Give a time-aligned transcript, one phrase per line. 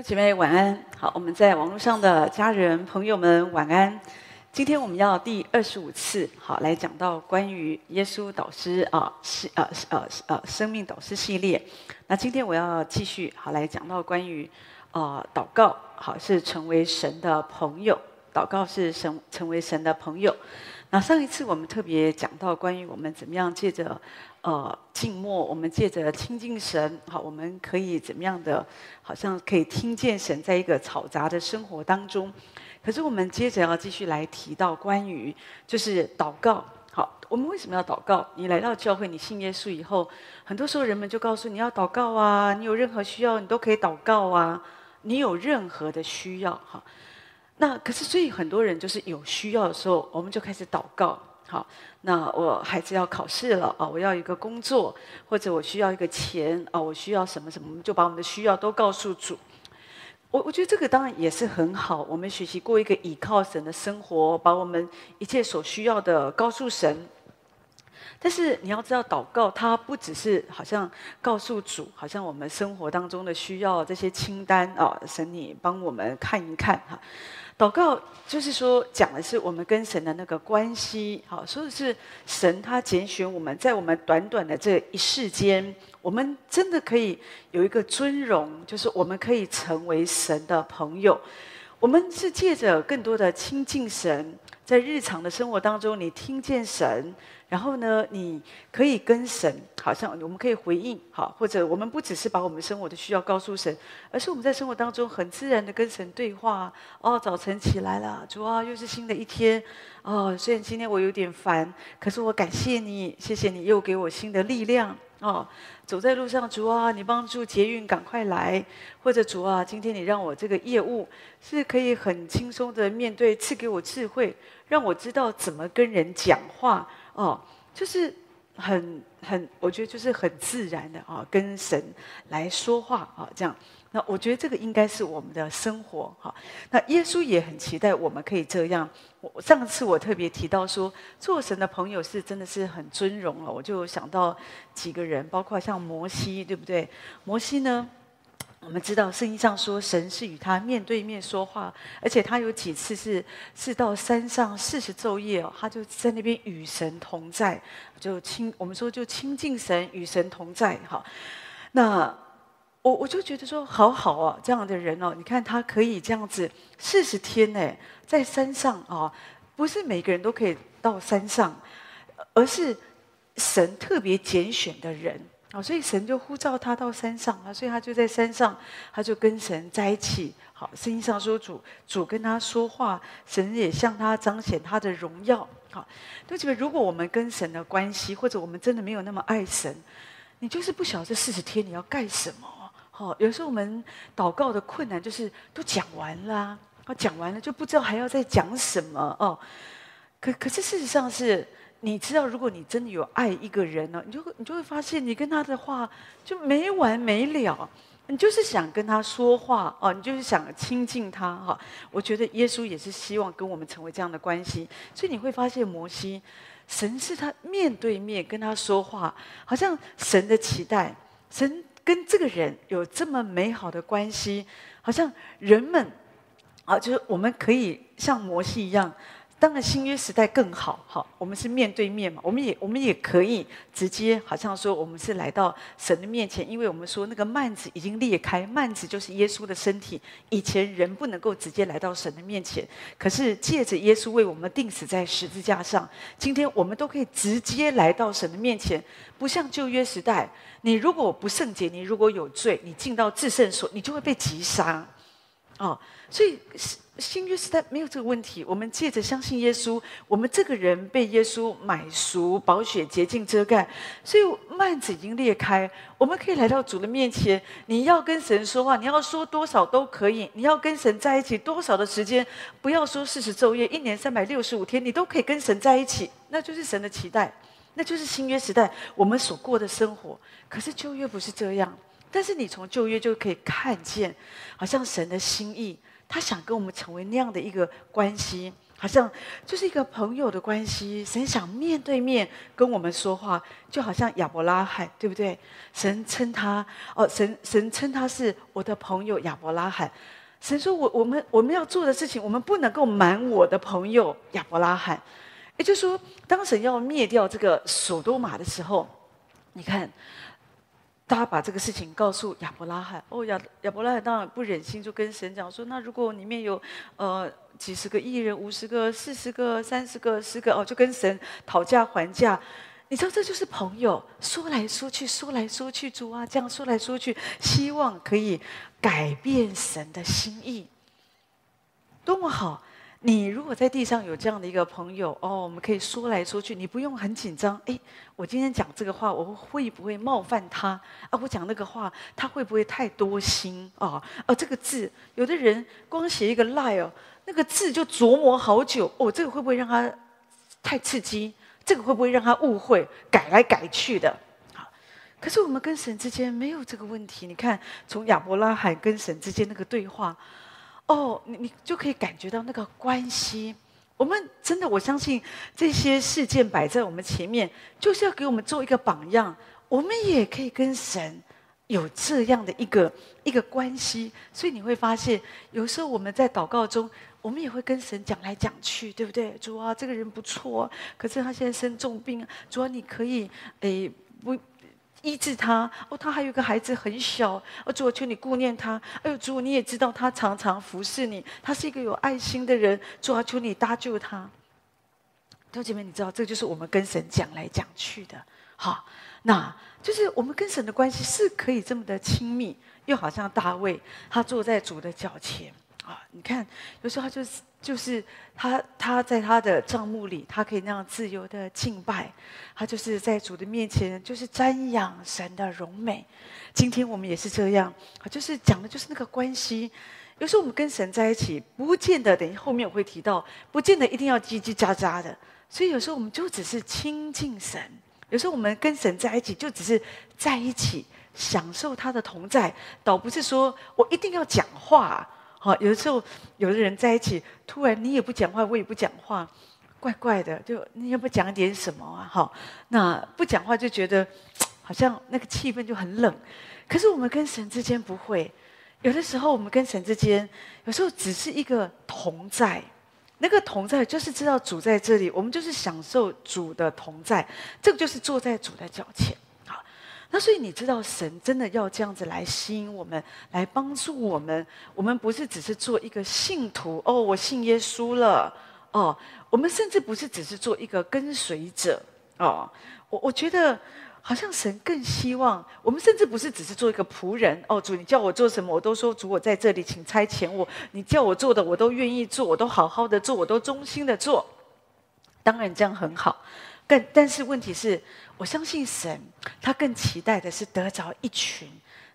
[0.00, 4.00] 兄姐妹晚安，好，我们在网络上的家人朋友们晚安。
[4.50, 11.62] 今天我们要第二十五次好来讲到关于耶稣导师啊系呃呃呃生命导师系列。
[12.06, 14.50] 那今天我要继续好来讲到关于
[14.92, 18.00] 啊祷告好是成为神的朋友，
[18.32, 20.34] 祷告是神成为神的朋友。
[20.92, 24.00] 那上一次我们特别讲到关于我们怎么样借着
[24.40, 28.66] 呃静默，我们借着亲近神，好，我们可以怎么样的，
[29.00, 32.32] 好像可以听见神在一个嘈杂的生活当中。
[32.84, 35.32] 可是我们接着要继续来提到关于
[35.64, 38.26] 就是祷告，好，我们为什么要祷告？
[38.34, 40.08] 你来到教会，你信耶稣以后，
[40.42, 44.60] 很多时候人们就告诉你要祷告啊，你有任何需要你都可以祷告啊，
[45.02, 46.82] 你有任何的需要哈。
[47.60, 51.18] 那可是，所以很多人就是有需要的时候，我们就开始祷告。
[51.46, 51.66] 好，
[52.00, 54.94] 那我孩子要考试了啊，我要一个工作，
[55.28, 59.36] 或者我需要一个钱啊，我需要什么什么，我们就把我们的需要都告诉主。
[60.30, 66.96] 我我觉得这个当然也是很好，我们学习过一个倚靠神的生活，把我们一切所需要的告诉神。
[68.18, 70.90] 但是你要知道，祷告它不只是好像
[71.20, 76.98] 告诉主，好像我们生活当中的需要这些清单啊，神你帮我们看一看哈。
[77.60, 81.94] 祷告就是说，讲的是我们跟神的那个关系，好，所以是
[82.24, 87.18] 神他拣选我们在我们短短的这一世间，我们真的可以
[87.50, 91.20] 有一个尊荣，就是我们可以成为神的朋友。
[91.78, 97.14] 我们是借着更多的亲近神，在日常的生活当中，你听见神。
[97.50, 103.76] 然后呢，你可以跟神，好像我们可以回应，好，或者我们不只是把我们生活的需要告诉神，
[104.12, 106.72] 而是我们在生活当中很自然的跟神对话。
[107.00, 109.60] 哦，早晨起来了，主啊，又是新的一天。
[110.02, 114.96] 哦，虽然今天我有点烦，可是我感谢你，谢谢你又给我新的力量。
[115.18, 115.46] 哦，
[115.84, 118.64] 走在路上，主啊，你帮助捷运赶快来，
[119.02, 121.06] 或者主啊，今天你让我这个业务
[121.42, 124.34] 是可以很轻松的面对，赐给我智慧，
[124.68, 126.88] 让我知道怎么跟人讲话。
[127.20, 127.38] 哦，
[127.74, 128.14] 就是
[128.56, 131.82] 很很，我觉得就是很自然的啊，跟神
[132.30, 133.54] 来说话啊，这样。
[133.92, 136.34] 那我觉得这个应该是我们的生活哈。
[136.70, 138.88] 那耶稣也很期待我们可以这样。
[139.20, 143.52] 我上次我特别提到说，做神的朋友是真的是很尊荣了。
[143.52, 144.34] 我就想到
[144.72, 146.88] 几个人，包括像摩西，对不对？
[147.24, 147.86] 摩西呢？
[148.60, 157.60] 我们知道圣经上说，神是与他面对面说话，而且他有几次是是到山上四十昼夜哦，他就在那边与神同在，
[157.98, 161.02] 就亲我们说就亲近神，与神同在哈。
[161.72, 162.14] 那
[162.82, 167.74] 我我就觉得说，好好啊，这样的人哦，你看他可以这样子四十天呢，
[168.06, 169.10] 在山上啊，
[169.56, 171.58] 不是每个人都可以到山上，
[172.34, 172.76] 而是
[173.38, 175.18] 神特别拣选的人。
[175.52, 178.56] 好，所以神就呼召他到山上啊，所以他就在山上，
[178.92, 180.32] 他就跟神在一起。
[180.52, 185.38] 好，圣经上说主主跟他说话，神也向他彰显他的荣耀。
[185.72, 185.84] 好，
[186.24, 189.74] 对不起，如果我们跟神的关系，或者我们真的没有那么爱神，
[190.38, 192.46] 你就是不晓得这四十天你要干什么。
[192.92, 193.82] 好，有时候我们
[194.14, 199.36] 祷告的困难就是都讲完了，啊，讲完了就不知道还要再讲什么哦。
[200.20, 201.44] 可可是事实上是。
[201.80, 205.88] 你知道，如果你真的有爱一个人呢，你就你就会发现，你跟他的话
[206.24, 207.68] 就没完没了。
[208.06, 211.56] 你就是想跟他说话哦，你就是想亲近他哈。
[211.92, 216.20] 我觉得耶稣也是希望跟我们成为这样的关系，所以你会发现摩西，
[216.66, 219.14] 神是他面对面跟他说话，
[219.44, 220.92] 好像神的期待，
[221.30, 224.44] 神跟这个人有这么美好的关系，
[224.82, 225.88] 好像人们
[226.64, 228.92] 啊，就是我们可以像摩西一样。
[229.40, 239.98] 当然，新约时代更好，好，我们是面对面嘛，我们也我们也可以直接，好像说我们是来到神的面前，因为我们说那个幔子已经裂开，幔子就是耶稣的身体。
[240.28, 242.62] 以前人不能够直接来到神的面前，
[242.98, 248.84] 可是借着耶稣为我们钉死在十字架上，今天我们都可以直接来到神的面前，
[249.18, 250.30] 不像旧约时代，
[250.60, 254.86] 你如果不圣洁，你如果有罪，你进到至圣所，你就会被击杀，
[255.56, 255.78] 哦，
[256.10, 256.38] 所以
[257.00, 263.66] 新约时代没有这个问题，我们借着相信耶稣，我们这个人被耶稣买赎，保血洁净遮盖，
[264.04, 264.24] 所以
[264.56, 267.40] 幔子已经裂开，我们可以来到主的面前。
[267.66, 272.26] 你要跟神说话，你要说多少都可以，你要跟神在一起多少的时间，
[272.60, 277.32] 不要说四十昼夜，一年三百六十五天，你都可以跟神在一起，那就是神的期待，
[277.74, 280.18] 那就是新约时代我们所过的生活。
[280.48, 281.76] 可是旧约不是这样，
[282.10, 284.14] 但是你从旧约就可以看见，
[284.56, 285.78] 好像神的心意。
[286.12, 289.08] 他想跟我们成为那样的一个关系，好像
[289.46, 291.04] 就是一个朋友的关系。
[291.04, 293.40] 神想面对面跟我们说话，
[293.70, 295.38] 就好像亚伯拉罕，对不对？
[295.72, 296.66] 神称他
[296.96, 299.88] 哦，神神称他是我的朋友亚伯拉罕。
[300.40, 305.00] 神说我我们我们要做的事情，我们不能够瞒我的朋友亚伯拉罕。
[305.58, 308.88] 也就是说，当神要灭掉这个所多玛的时候，
[309.52, 309.88] 你看。
[311.16, 316.60] 他把这个事情告诉亚伯拉罕，哦，亚亚伯拉罕当然不忍心，就跟神讲说：“那如果里面有
[316.96, 322.40] 呃几十个艺人，五十个、四十个、三十个、十个，哦，就跟神讨价还价。
[322.88, 328.40] 你知道这就是朋友，说来说去，说来说去，主啊，这样说来说去，希望可以
[328.80, 330.68] 改变神的心意，
[332.04, 332.62] 多么好！”
[333.02, 337.58] 你如果在地上有这样的一个朋友哦，我们可以说来说去，你不用很紧张。
[337.64, 337.78] 哎，
[338.14, 340.78] 我今天讲这个话，我会不会冒犯他？
[341.08, 344.02] 啊，我讲那个话，他会不会太多心啊？
[344.26, 346.92] 啊，这个字，有的人光写一个赖哦，
[347.24, 348.92] 那个字就琢磨好久。
[348.98, 349.90] 哦，这个会不会让他
[350.62, 351.32] 太刺激？
[351.64, 354.14] 这个会不会让他误会，改来改去的？
[354.52, 354.70] 好，
[355.18, 357.26] 可是我们跟神之间没有这个问题。
[357.26, 357.58] 你看，
[357.88, 360.14] 从亚伯拉罕跟神之间那个对话。
[360.90, 363.54] 哦，你你就可以感觉到那个关系。
[363.96, 365.22] 我们真的，我相信
[365.54, 367.48] 这些事件摆在我们前面，
[367.78, 369.36] 就是要给我们做一个榜样。
[369.68, 371.22] 我们也可以跟神
[371.68, 372.92] 有这样的一个
[373.22, 374.10] 一个关系。
[374.32, 375.20] 所以你会发现，
[375.52, 376.90] 有时候我们在祷告中，
[377.22, 379.30] 我们也会跟神讲来讲去，对不对？
[379.40, 382.26] 主啊，这个人不错，可是他现在生重病。
[382.50, 383.88] 主啊，你可以诶
[384.24, 384.36] 不。
[385.02, 388.80] 医治他哦，他还有个孩子很小，哦，主，我求你顾念他。
[389.02, 392.78] 哎呦，主，你也知道他常常服侍你，他是一个有爱心的人。
[393.00, 394.28] 主啊，求你搭救他。
[395.52, 398.22] 弟兄姐妹，你知道这就是我们跟神讲来讲去的，
[398.56, 398.84] 好，
[399.22, 399.52] 那
[399.82, 405.52] 就是我们跟神的关系是可以这么的亲密，又好像大卫，他坐在主的脚前。
[406.12, 406.46] 你看，
[406.82, 408.02] 有时候他就是就是
[408.34, 412.12] 他他在他的帐幕里，他可以那样自由的敬拜，
[412.54, 416.04] 他就是在主的面前，就是瞻仰神的荣美。
[416.54, 417.72] 今天我们也是这样，
[418.10, 419.70] 就是讲的就是那个关系。
[420.18, 425.16] 有时候我们跟神在一起，不见得等于后面我会提到，不见得一定要叽叽喳喳的。
[425.48, 427.60] 所以有时候我们就只是亲近神，
[428.08, 429.80] 有时候我们跟神在一起，就只是
[430.16, 430.84] 在一起
[431.14, 432.54] 享受他的同在，
[432.84, 435.06] 倒不是说我一定要讲话。
[435.42, 436.02] 好，有的时候
[436.36, 439.26] 有的人在一起，突然你也不讲话，我也不讲话，
[439.80, 440.38] 怪怪的。
[440.40, 442.06] 就你要不讲点什么啊？
[442.12, 442.30] 好，
[442.68, 444.06] 那不讲话就觉得
[444.62, 446.14] 好像那个气氛就很冷。
[446.68, 448.30] 可是我们跟神之间不会，
[448.82, 450.28] 有的时候我们跟神之间，
[450.66, 452.62] 有时候只是一个同在，
[453.16, 457.26] 那个同在就是知道主在这里，我们就是享受主的同在，
[457.62, 459.16] 这个就是坐在主的脚前。
[460.12, 464.44] 那所以你知道，神真的要这样子来吸引我们，来帮助我们。
[464.74, 468.34] 我们不是只是做一个信徒哦，我信耶稣了
[468.72, 468.96] 哦。
[469.30, 471.80] 我们甚至不是只是做一个跟随者
[472.18, 472.50] 哦。
[472.88, 473.56] 我我觉得
[474.02, 477.60] 好像神更希望我们，甚至不是只是做一个仆人哦。
[477.60, 480.46] 主，你叫我做什么，我都说主，我在这里，请差遣我。
[480.72, 484.26] 你叫我做的，我都愿意做，我都好好的做，我都忠心的做。
[485.22, 486.16] 当然这样很好，
[486.70, 487.82] 但但是问题是。
[488.20, 489.00] 我相信神，
[489.40, 491.50] 他更期待的是得着一群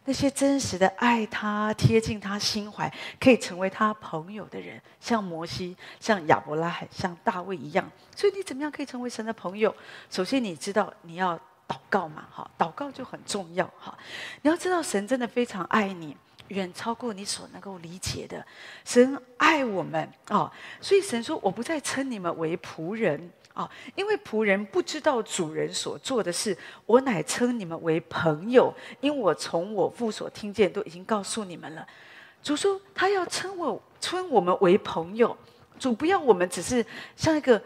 [0.05, 7.87] 那些真实的爱他、贴近他心怀、可以成为他朋友的人，像摩西、像亚伯拉罕、像大卫一样。
[8.15, 9.71] 所以你怎么样可以成为神的朋友？
[10.09, 11.37] 首先你知道你要
[11.67, 13.95] 祷告嘛，哈，祷告就很重要，哈。
[14.41, 18.43] 你要知道神真的非常爱你，远超过你所能够理解的。
[18.83, 31.87] 神爱我们啊，所以神说：“我不再称你们为仆人。”啊，因为仆人不知道主人所做的事，我乃称你们为朋友，因为我从我父所听见都已经告诉你们了。
[32.43, 35.35] 主说他要称我称我们为朋友，
[35.79, 36.85] 主不要我们只是
[37.15, 37.59] 像一个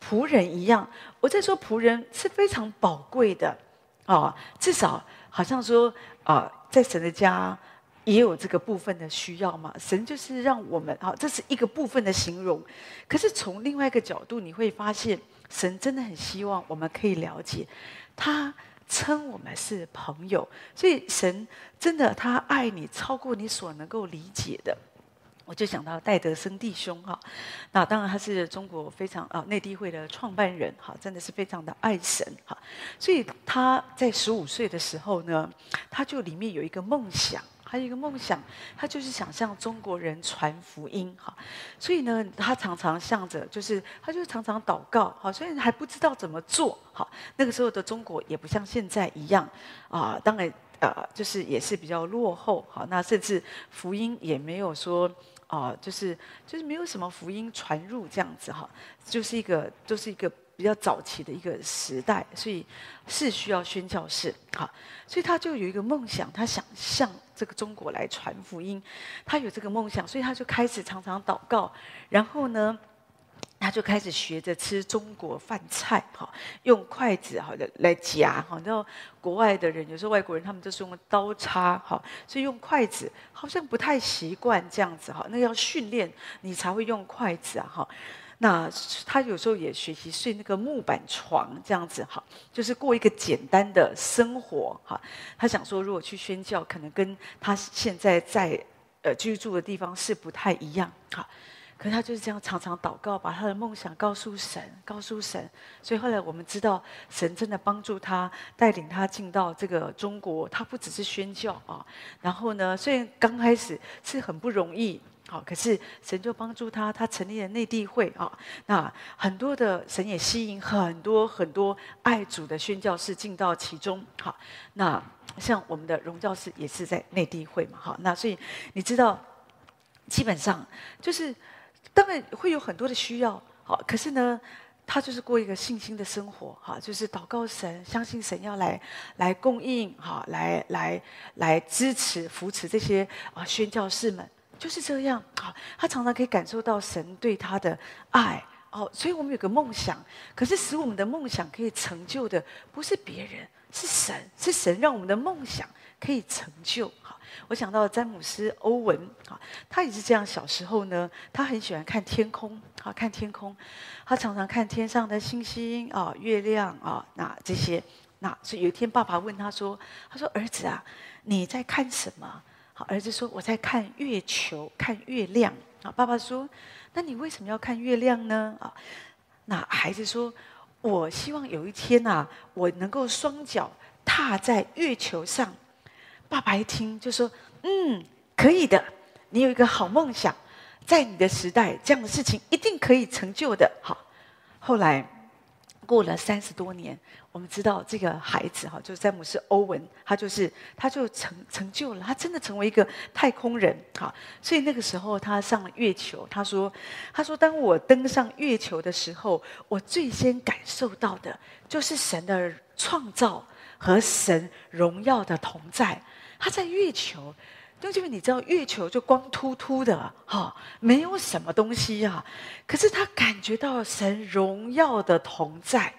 [0.00, 0.88] 仆人一样。
[1.20, 3.58] 我在说仆人是非常宝贵的
[4.06, 5.92] 啊，至少好像说
[6.22, 7.58] 啊，在神的家。
[8.06, 9.74] 也有这个部分的需要嘛？
[9.76, 12.62] 神就是让我们啊，这是一个部分的形容。
[13.08, 15.20] 可是从另外一个角度，你会发现，
[15.50, 17.66] 神真的很希望我们可以了解，
[18.14, 18.54] 他
[18.88, 21.48] 称我们是朋友，所以神
[21.80, 24.76] 真的他爱你超过你所能够理解的。
[25.44, 27.18] 我就想到戴德生弟兄哈，
[27.72, 32.56] 那当然他是中国非常啊内地会的创办人哈，真的是非常的爱神哈，
[33.00, 35.52] 所以他在十五岁的时候呢，
[35.90, 37.42] 他就里面有一个梦想。
[37.68, 38.40] 还有一个梦想，
[38.76, 41.36] 他就是想向中国人传福音哈，
[41.80, 47.06] 所以呢，他常常向着，就是他就是常常祷告哈，虽然还不知道怎么做哈。
[47.36, 49.48] 那个时候的中国也不像现在一样
[49.88, 55.10] 啊，当然呃，就是也是比较落后，好，那甚至福音也没有说，
[55.48, 58.68] 啊、就是就是没有什么福音传入这样子哈，
[59.04, 62.64] 就是一个就是一个比较早期的一个时代，所以
[63.06, 64.68] 是需要宣教士，好，
[65.06, 68.82] 所以他就有一个梦想，他想向这个中国来传福音，
[69.24, 71.72] 他有这个梦想，所以他就开始常常祷告，
[72.08, 72.78] 然后呢。
[73.58, 76.28] 他就开始学着吃中国饭菜，哈，
[76.64, 78.84] 用筷子哈的来夹，哈，然后
[79.18, 87.88] 国外的人有时候外国人他们都是用刀叉，哈，所以用筷子好像不太习惯这样子，哈，那要训练你才会用筷子啊，哈，
[88.38, 88.70] 那
[89.04, 95.00] 他有时候也学习睡那个木板床这样子，哈，就是过一个简单的生活，哈，
[95.38, 98.62] 他想说如果去宣教，可能跟他现在在
[99.02, 101.26] 呃居住的地方是不太一样，哈。
[101.78, 105.46] 可他就是这样常常祷告，把他的梦想告诉神，告诉神。
[105.82, 110.48] 所以后来我们知道，神真的帮助他，带领他进到这个中国。
[110.48, 111.84] 他不只是宣教啊，
[112.22, 118.30] 然后呢，虽然刚开始是很不容易，好，可是神就帮助他，他成立了内地会啊。
[118.66, 124.04] 那很多的神也吸引很多很多爱主的宣教士进到其中。
[124.20, 124.36] 好，
[124.74, 125.02] 那
[125.38, 127.78] 像我们的荣教士也是在内地会嘛。
[127.80, 128.38] 好，那所以
[128.72, 129.22] 你知道，
[130.08, 130.66] 基本上
[131.00, 131.34] 就是。
[131.94, 134.38] 当然会有很多的需要，好，可是呢，
[134.86, 138.78] 他就是过一个信心的生活，哈，就是祷告神，相信神要来
[139.16, 141.00] 来供应，哈，来来
[141.36, 147.78] 来支持扶持这些啊宣教士们，就是这样，好，他常常可以感受到神对他的
[148.10, 149.96] 爱，哦，所以我们有个梦想，
[150.34, 155.68] 可是使我们的梦想可以成就的不是别人，是神，是神让我们的梦想
[156.00, 156.90] 可以成就。
[157.48, 158.98] 我想到詹姆斯·欧文，
[159.28, 160.24] 啊，他也是这样。
[160.24, 163.54] 小时候呢，他很喜欢看天空，啊，看天空，
[164.06, 167.82] 他常常看天上的星星啊、月亮啊，那这些。
[168.20, 170.82] 那所以有一天，爸爸问他说：“他说儿子啊，
[171.24, 172.42] 你在看什么？”
[172.78, 175.50] 好，儿子说：“我在看月球，看月亮。”
[175.82, 176.46] 啊，爸爸说
[176.92, 178.70] ：“那你为什么要看月亮呢？”啊，
[179.46, 180.30] 那孩子说
[180.82, 183.72] ：“我希望有一天啊，我能够双脚
[184.04, 185.50] 踏在月球上。”
[186.28, 187.30] 爸爸一听就说
[187.64, 188.04] ：“嗯，
[188.36, 188.84] 可以的，
[189.30, 190.36] 你有一个好梦想，
[190.84, 193.96] 在你的时代，这样的事情一定可以成就的。”好，
[194.58, 195.02] 后来
[195.86, 196.98] 过了三十多年，
[197.36, 203.76] 我们知道这个孩子哈，就是詹姆斯·欧文，他就是他就成成就了，他真的成为一个太空人。
[203.98, 206.72] 哈，所以那个时候他上了月球，他说
[207.12, 211.38] ：“他说，当我登上月球的时候，我最先感受到的
[211.68, 216.00] 就是神的创造和神荣耀的同在。”
[216.40, 217.34] 他在月球，
[217.82, 222.24] 因为你知道月球就光秃秃的，哈，没有什么东西呀。
[222.66, 225.92] 可是他感觉到神荣耀的同在，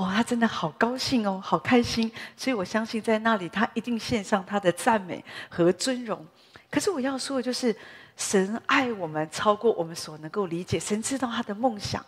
[0.00, 2.10] 哇，他真的好高兴哦，好开心。
[2.34, 6.26] 所以我相信在那里，他一定献上他的赞美和尊荣。
[6.70, 7.76] 可是我要说的就是，
[8.16, 12.02] 神爱我们超过我们所能够理解，神知道他的梦想。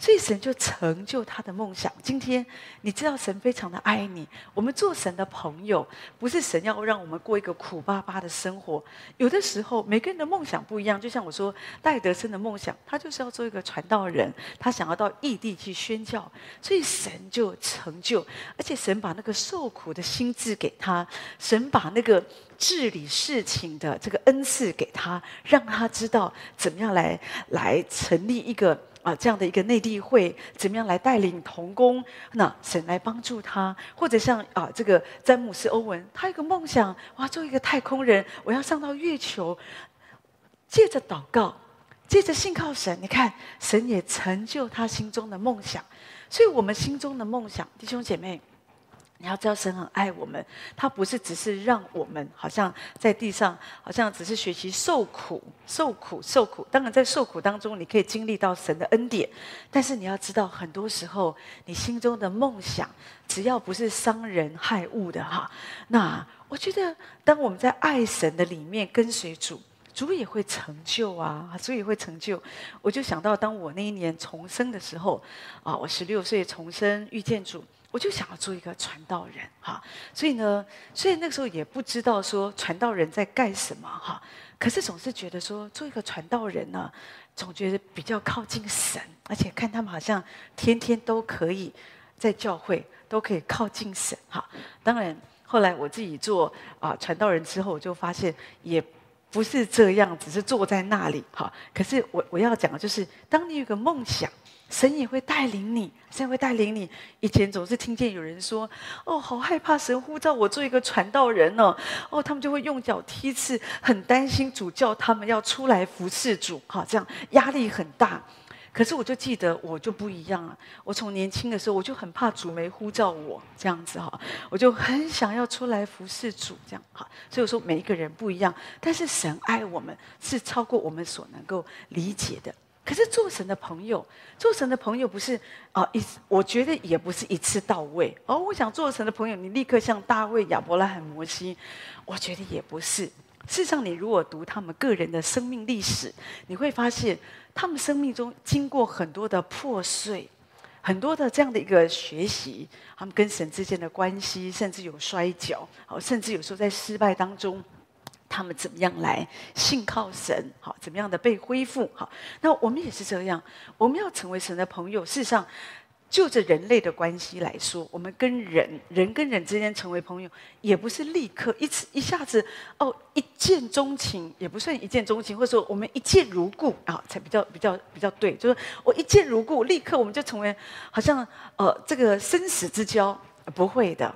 [0.00, 1.92] 所以神就成就他的梦想。
[2.02, 2.44] 今天
[2.80, 4.26] 你知道神非常的爱你。
[4.54, 5.86] 我们做神的朋友，
[6.18, 8.82] 不是神要让我们过一个苦巴巴的生活。
[9.18, 10.98] 有的时候每个人的梦想不一样。
[10.98, 16.32] 就像我说戴德生的梦想，他就是要做一个传道人，他想要到异地去宣教。
[16.62, 18.26] 所以神就成就，
[18.56, 21.06] 而且神把那个受苦的心志给他，
[21.38, 22.24] 神把那个
[22.56, 28.80] 治理事情的这个恩赐给他，让他知道怎么样来来成立一个。
[29.02, 32.04] 啊，这样的一个内地会怎么样来带领童工？
[32.32, 39.56] 那神来帮助他，或者像啊，这个詹姆斯·欧文，他有个梦想，我要，做一个太空人，我要上到月球。
[40.68, 41.56] 借着祷告，
[42.06, 45.84] 借着信靠神，你看，神也成就他心中的梦想。
[46.28, 48.40] 所以，我们心中的梦想，弟兄姐妹。
[49.22, 50.42] 你要知道，神很爱我们，
[50.74, 56.66] 他不是只是让我们好像在地上，好像只是学习受苦、受苦、受苦。
[56.70, 59.28] 当然，在受苦当中，你可以经历到神的恩典。
[59.70, 61.36] 但是你要知道，很多时候
[61.66, 62.88] 你心中的梦想，
[63.28, 65.50] 只要不是伤人害物的哈，
[65.88, 69.60] 那我觉得，当我们在爱神的里面跟随主，
[69.92, 72.42] 主也会成就啊，主也会成就。
[72.80, 75.22] 我就想到，当我那一年重生的时候，
[75.62, 77.62] 啊，我十六岁重生遇见主。
[77.90, 79.82] 我就想要做一个传道人，哈，
[80.14, 84.22] 所以呢，所以那个时候也不知道说传道人在干什么，哈，
[84.58, 86.90] 可是总是觉得说做一个传道人呢，
[87.34, 90.22] 总觉得比较靠近神，而且看他们好像
[90.54, 91.72] 天天都可以
[92.16, 94.48] 在教会都可以靠近神，哈。
[94.84, 98.32] 当然后来我自己做啊传道人之后，我就发现
[98.62, 98.80] 也
[99.32, 101.52] 不是这样，只是坐在那里，哈。
[101.74, 104.30] 可是我我要讲的就是，当你有个梦想。
[104.70, 106.88] 神也会带领你，神会带领你。
[107.18, 108.70] 以前总是听见有人说
[109.04, 111.76] ：“哦，好害怕神呼召我做一个传道人哦。”
[112.08, 118.22] 哦，他们就会用脚踢刺，很担心主叫他们要出来服侍主，哈，这样压力很大。
[118.72, 120.56] 可是我就记得，我就不一样了。
[120.84, 127.04] 我从年轻的时候，我就很怕主没呼召我这样子哈，我就很想要出来服侍主这样哈。
[127.28, 132.54] 所以我说，每一个人不一样，但是神爱我们是超过我们所能够理解的。
[132.90, 134.04] 可是做神的朋友，
[134.36, 138.36] 做神的朋友不是啊一，我觉得也不是一次到位哦。
[138.36, 141.56] 我想做神的朋友，你立刻像大卫、亚伯拉罕、摩西，
[142.04, 143.06] 我觉得也不是。
[143.46, 146.12] 事实上，你如果读他们个人的生命历史，
[146.48, 147.16] 你会发现
[147.54, 150.28] 他们生命中经过很多的破碎，
[150.80, 157.62] 很多的这样的一个学习，他们跟神之间的关系，甚至有摔跤，哦，甚至有时候在失败当中。
[158.30, 160.50] 他们怎么样来信靠神？
[160.60, 161.90] 好，怎么样的被恢复？
[161.92, 162.08] 好，
[162.40, 163.42] 那我们也是这样。
[163.76, 165.04] 我们要成为神的朋友。
[165.04, 165.44] 事实上，
[166.08, 172.44] 就着人类的关系来说，我们跟人人跟人之间成为朋友，也不是立刻一次一下子
[172.78, 178.34] 哦一见钟情，也不算一见钟情，或者说我们一见如故啊，才比较比较比较对。
[178.36, 180.54] 就是我一见如故，立刻我们就成为
[180.92, 183.20] 好像呃这个生死之交，
[183.54, 184.14] 不会的。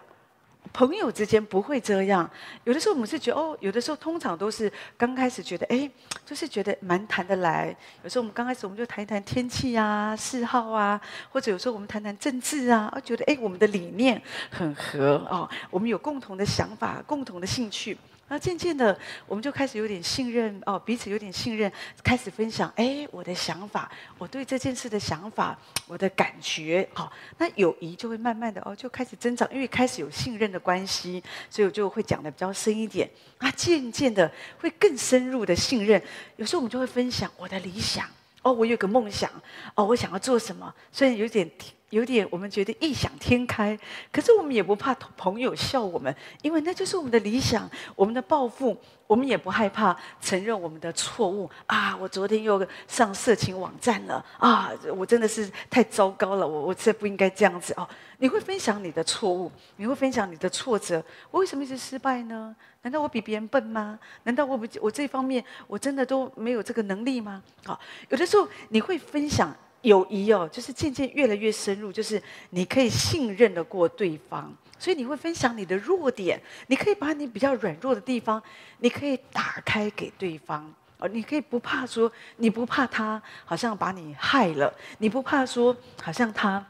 [0.73, 2.28] 朋友之间不会这样，
[2.64, 5.88] 有的时候我们是觉得哦，有的时候通常都是刚开始觉得哎，
[6.25, 7.75] 就是觉得蛮谈得来。
[8.02, 17.97] 有时候我们刚开始我们就谈一谈天气啊、嗜好啊，或者有时候我们谈谈政治啊，啊觉得哎，我们的理念很合哦，我们有共同的想法、共同的兴趣。
[18.28, 21.71] 那渐渐的，我们就开始有点信任哦，彼此有点信任，
[22.02, 33.09] 开始分享哎，我的想法，我对这件事的想法，我的感觉，好，那友谊就会慢慢的哦，就开始增长，因为开始有信任的关系，所以我就会讲的比较深一点。
[33.38, 36.02] 啊，渐渐的会更深入的信任，
[36.37, 38.09] 有时候我们就会分享我的理想，
[38.43, 39.31] 哦，我有个梦想，
[39.75, 41.50] 哦，我想要做什么，虽然有点。
[41.91, 43.79] 有点，我们觉得异想天开，
[44.11, 48.76] 可是我们也不怕朋友笑我们，因为那就是我们的理想，我们的抱负。
[49.07, 51.95] 我们也不害怕承认我们的错误啊！
[51.95, 54.73] 我昨天又上色情网站了啊！
[54.97, 57.87] 我真的是太糟糕了，我我这不应该这样子哦。
[58.17, 61.05] 你会分享你的错误，你会分享你的挫折。
[61.31, 62.57] 我为什么一直失败呢？
[62.81, 63.99] 难道我比别人笨吗？
[64.23, 67.42] 难道我不我这方面我真的都没有这个能力吗？
[67.66, 69.55] 好，有的时候你会分享。
[69.85, 72.20] 友谊哦，就是渐渐越来越深入，就是
[72.51, 78.42] 你可以信任得过对方，所以你会分享你的弱点，你可以把你比较软弱的地方，
[78.79, 80.73] 你可以打开给对方。
[80.99, 86.64] 哦，你可以不怕说，你不怕他好像把你害了，你不怕说好像他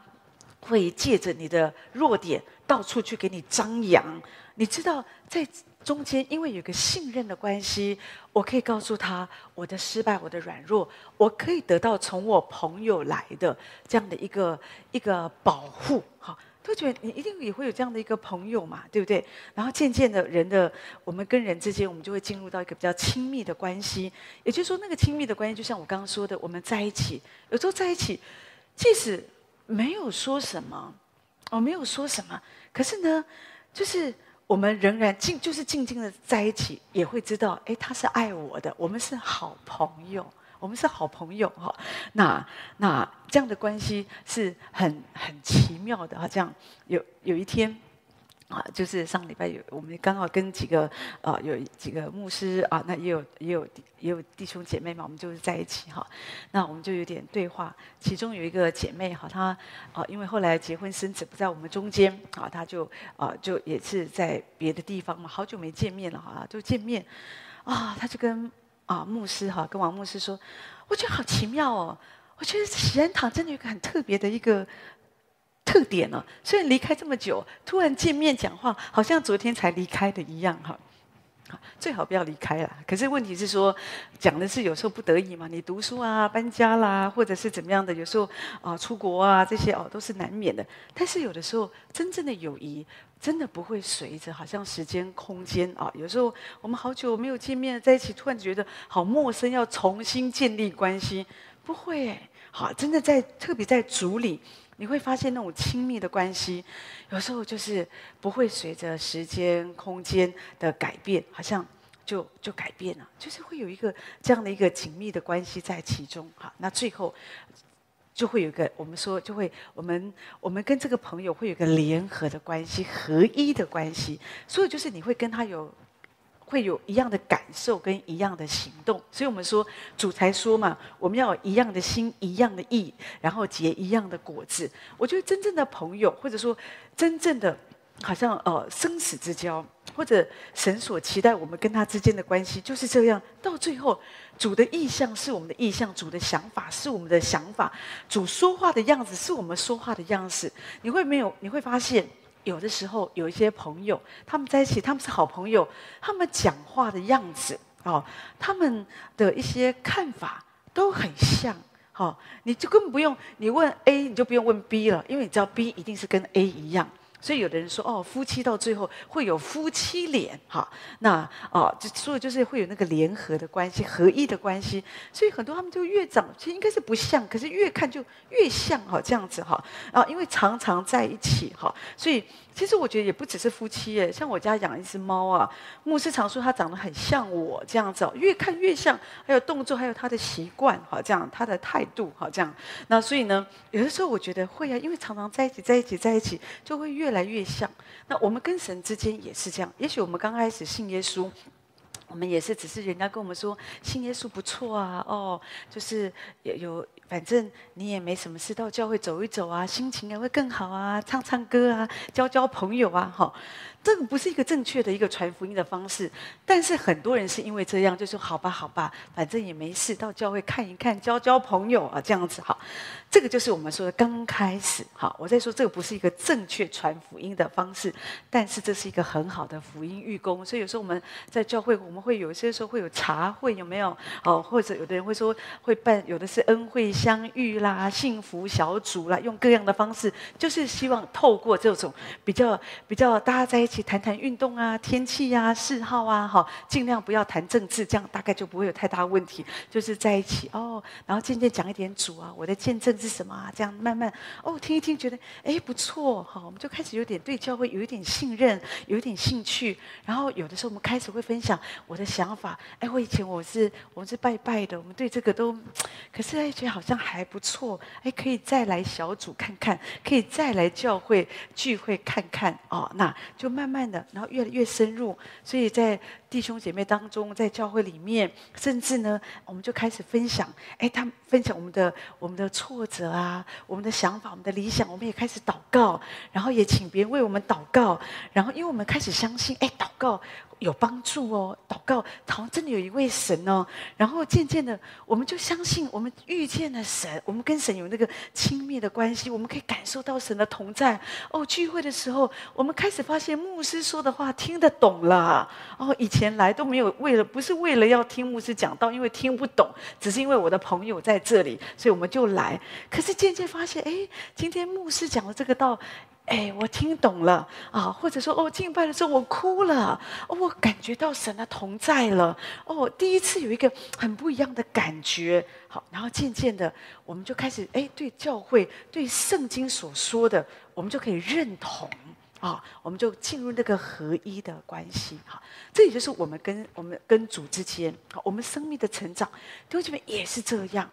[0.67, 4.21] 会借着你的弱点到处去给你张扬，
[4.55, 5.47] 你知道在。
[5.85, 7.95] 中间因为有个信任的关系，
[8.33, 13.55] 我可以告诉他我的失败、我的软弱，我可以得到从我朋友来的
[13.87, 16.01] 这样的一个一个保护。
[16.17, 19.23] 哈，都觉得你一定也会有这样的一个朋友嘛，对不对？
[19.53, 20.71] 然后渐渐的，人的
[21.03, 24.11] 我们跟人之间，我们就会进入到一个比较亲密的关系。
[24.43, 28.19] 也就是说，那个亲密的关系，就像我刚刚说的，我们在一起，有时候在一起，
[28.75, 29.23] 即使
[29.65, 30.93] 没有说什么，
[31.51, 33.25] 我没有说什么，可是呢，
[33.73, 34.13] 就是。
[34.47, 40.23] 我们仍然静，就是静静的在一起，也会知道，哎，他是爱我的，我们是好朋友，
[40.59, 41.75] 我们是好朋友哈。
[42.13, 42.47] 那
[42.77, 46.27] 那这样的关系是很很奇妙的哈。
[46.27, 46.53] 这样
[46.85, 47.75] 有有一天。
[48.47, 50.89] 啊，就是上礼拜有我们刚好跟几个
[51.21, 53.67] 啊有几个牧师啊，那也有也有
[53.99, 56.05] 也有弟兄姐妹嘛，我们就是在一起哈。
[56.51, 59.57] 那我们就有点对话，其中有一个姐妹哈，她
[59.93, 67.03] 啊因为后来结婚生子不在我们中间啊，她就啊就也是在别的地方嘛，好久没见面了哈，就见面
[67.63, 68.51] 啊，她就跟
[68.85, 70.39] 啊牧师哈跟王牧师说，
[70.87, 71.97] 我觉得好奇妙哦，
[72.37, 74.65] 我觉得喜安堂真的有个很特别的一个。
[75.65, 76.23] 特点呢？
[76.43, 80.77] 虽然离开这么久，突然见面讲话，好像昨天才离开的一样哈。
[81.79, 82.77] 最好不要离开了。
[82.87, 83.73] 可是问题是说，
[84.19, 88.27] 讲的是有时候不得已嘛，你读书啊、搬家啦，或者是怎么样的，有时候
[88.61, 90.65] 啊出国啊这些哦都是难免的。
[90.93, 92.85] 但是有的时候，真正的友谊
[93.21, 95.89] 真的不会随着好像时间、空间啊。
[95.93, 101.25] 有时候我们好久没有见面在一起，突然觉得好陌生，要重新建立关系，
[101.63, 102.17] 不会。
[102.51, 104.41] 好，真的在特别在组里。
[104.77, 106.63] 你会发现那种亲密的关系，
[107.09, 107.87] 有时候就是
[108.19, 111.65] 不会随着时间、空间的改变，好像
[112.05, 116.29] 就就改变了，就是会有一个这样的一个紧密的关系在其中。
[116.35, 117.13] 好，那最后
[118.13, 124.19] 就会有一个我们说，就会我们我们跟这个朋友会有一个联合的关系、合一的关系。
[124.47, 125.73] 所以就是你会跟他有
[126.45, 129.65] 会有一样的感受跟一样的行动，所以我们说
[129.97, 134.69] 主才说嘛，我们要有一样的心、一样的意，然后结一样的果子。
[134.95, 136.55] 我觉得真正的朋友，或者说
[136.95, 137.57] 真正的
[138.03, 143.19] 好像呃生死之交，或者神所期待我们跟他之间的关系就是这样。
[143.41, 143.99] 到最后，
[144.37, 147.71] 主的意向是我们的意向，主的想法是我们的想法，
[148.07, 150.51] 主说话的样子是我们说话的样子。
[150.83, 151.33] 你会没有？
[151.39, 152.07] 你会发现。
[152.45, 155.67] 有的时候有一些朋友，他们在一起，他们是好朋友，
[155.99, 158.01] 他们讲话的样子，哦，
[158.39, 158.85] 他们
[159.17, 160.41] 的一些看法
[160.73, 161.53] 都很像，
[161.97, 166.89] 哦，你就根本不用你问 A，你就不用问 B 了，因为你知道 B 一定是跟 A 一样。
[167.21, 170.67] 所以有的人说哦，夫妻到最后会有夫妻脸，哈，
[170.99, 174.83] 那哦，就所以就是会有那个联合的关系、合一的关系。
[175.11, 182.23] 所以很多他们就越长，其实应该是不像，可是越看就越像，哈，这样子哈啊，因为常常在一起，哈，所以。
[182.55, 185.47] 其实我觉得也不只是夫妻耶，像我家养一只猫啊，
[185.83, 192.55] 牧师常说它长得很像我这样子哦，越看越像，还有动作，还有它的习惯，好这样，它的态度，好这样。
[192.87, 197.69] 那所以呢，有的时候我觉得会啊，因为常常在一起，在一起，在一起，就会越来越像。
[198.07, 199.69] 那我们跟神之间也是这样。
[199.77, 201.29] 也许我们刚开始信耶稣，
[202.07, 206.09] 我们也是只是人家跟我们说信耶稣不错啊，哦，就是
[206.43, 206.87] 有有。
[207.07, 213.31] 反正你也没什么事，到教会走一走啊，心情也会更好啊，唱唱歌啊，交交朋友啊，哈。
[213.85, 216.09] 这个不是一个正确的一个传福音的方式，
[216.43, 222.57] 但是很多人是因为这样，就说好吧，好吧，反正也没事，到教会看一看，交交朋友啊，这样子哈。
[223.11, 225.15] 这个就是我们说的刚开始哈。
[225.19, 227.93] 我在说这个不是一个正确传福音的方式，
[228.27, 230.43] 但是这是一个很好的福音预工。
[230.43, 233.95] 所以有时候我们在教会，我们会有些时候会有茶会，有没有？
[234.23, 241.93] 哦，或者有的人会说会办，有的是恩惠相遇啦、幸福小组啦，用各样的方式，就是希望透过这种
[242.23, 243.74] 比较比较大家在一起。
[243.75, 249.45] 去谈谈运动啊、天气呀、啊、嗜好啊，哈，尽量不要谈政治，这样大概就不会有太大问题。
[249.69, 253.51] 就是在一起哦，然后渐渐讲一点主啊，我的见证是什么啊？
[253.53, 254.09] 这样慢慢
[254.41, 258.57] 哦，听一听，觉得哎不错，哈，我们就开始有点对教会有一点信任，
[258.87, 259.77] 有一点兴趣。
[260.05, 265.53] 然后有的时候我们开始会分享我的想法，哎，我以前我是我们是拜拜的，我们对这个都，
[266.13, 273.64] 可是哎觉得好像还不错，哎，可以再来小组看看，可以再来教会聚会看看哦，那就慢。
[273.65, 275.99] 慢慢的，然后越来越深入，所以在
[276.29, 280.47] 弟兄姐妹当中，在教会里面，甚至呢，我们就开始分享，
[280.77, 285.99] 哎，他们分享我们的我们的挫折啊，我们的想法，我们的理想，我们也开始祷告，
[286.31, 287.99] 然后也请别人为我们祷告，
[288.31, 290.21] 然后因为我们开始相信，哎，祷告。
[290.59, 293.65] 有帮助哦，祷告，好像真的有一位神哦。
[293.97, 300.99] 然后渐渐的，我们就相信，我们遇见了神，我们跟神有那个亲密的关系，我们可以感受到神的同在。
[301.31, 305.49] 哦，聚会的时候，我们开始发现牧师说的话听得懂了。
[305.77, 312.59] 哦，以前来都没有为了，不是为了要听牧师讲道，因为听不懂，只是因为我的朋友在这里，所以我们就来。
[312.89, 315.77] 可是渐渐发现，哎，今天牧师讲的这个道。
[316.25, 322.35] 哎，我听懂了啊，或者说哦，敬拜的时候我哭了，哦，我感觉到神的同在了，
[322.65, 325.45] 哦，第一次有一个很不一样的感觉。
[325.67, 326.73] 好，然后渐渐的，
[327.05, 331.87] 我们就开始哎，对教会、对圣经所说的，我们就可以认同
[332.39, 335.19] 啊，我们就进入那个合一的关系。
[335.25, 335.39] 好，
[335.73, 339.29] 这也就是我们跟我们跟主之间，我们生命的成长，
[339.69, 340.89] 弟兄姐妹也是这样。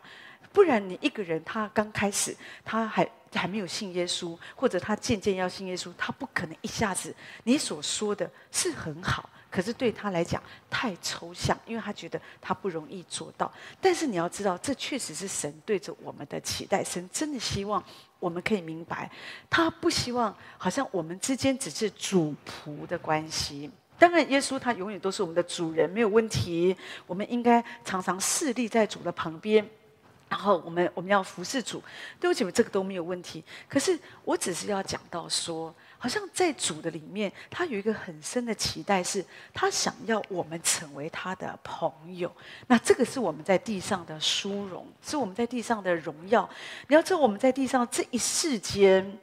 [0.53, 7.15] 不然你一个人，他刚开始他还还没有信耶稣，或者他渐渐要信耶稣，他不可能一下子
[7.45, 13.51] 你所说的是很好，可是对他来讲太抽象，因为他觉得他不容易做到。
[13.81, 17.83] 但是你要知道，这确实是神对着我们的期待，神真的希望
[18.19, 19.11] 我们可以明白，
[19.49, 23.71] 他不希望好像我们之间只是主仆的关系。
[23.99, 26.77] 当然，耶稣他永远都是我们的主人，没有问题。
[27.07, 29.65] 我们应该常常侍立在主的旁边。
[30.33, 31.83] 然后我们我们要服侍主，
[32.19, 33.45] 对不起，这个都没有问题。
[33.69, 42.35] 可是我只是要讲到说，好像在主的里面，他有一个很深的期待，是他想要我们成为他的朋友。
[42.67, 46.49] 那这个是我们在地上的殊荣，是我们在地上的荣耀。
[46.89, 49.19] 你要知道，我们在地上这一世间，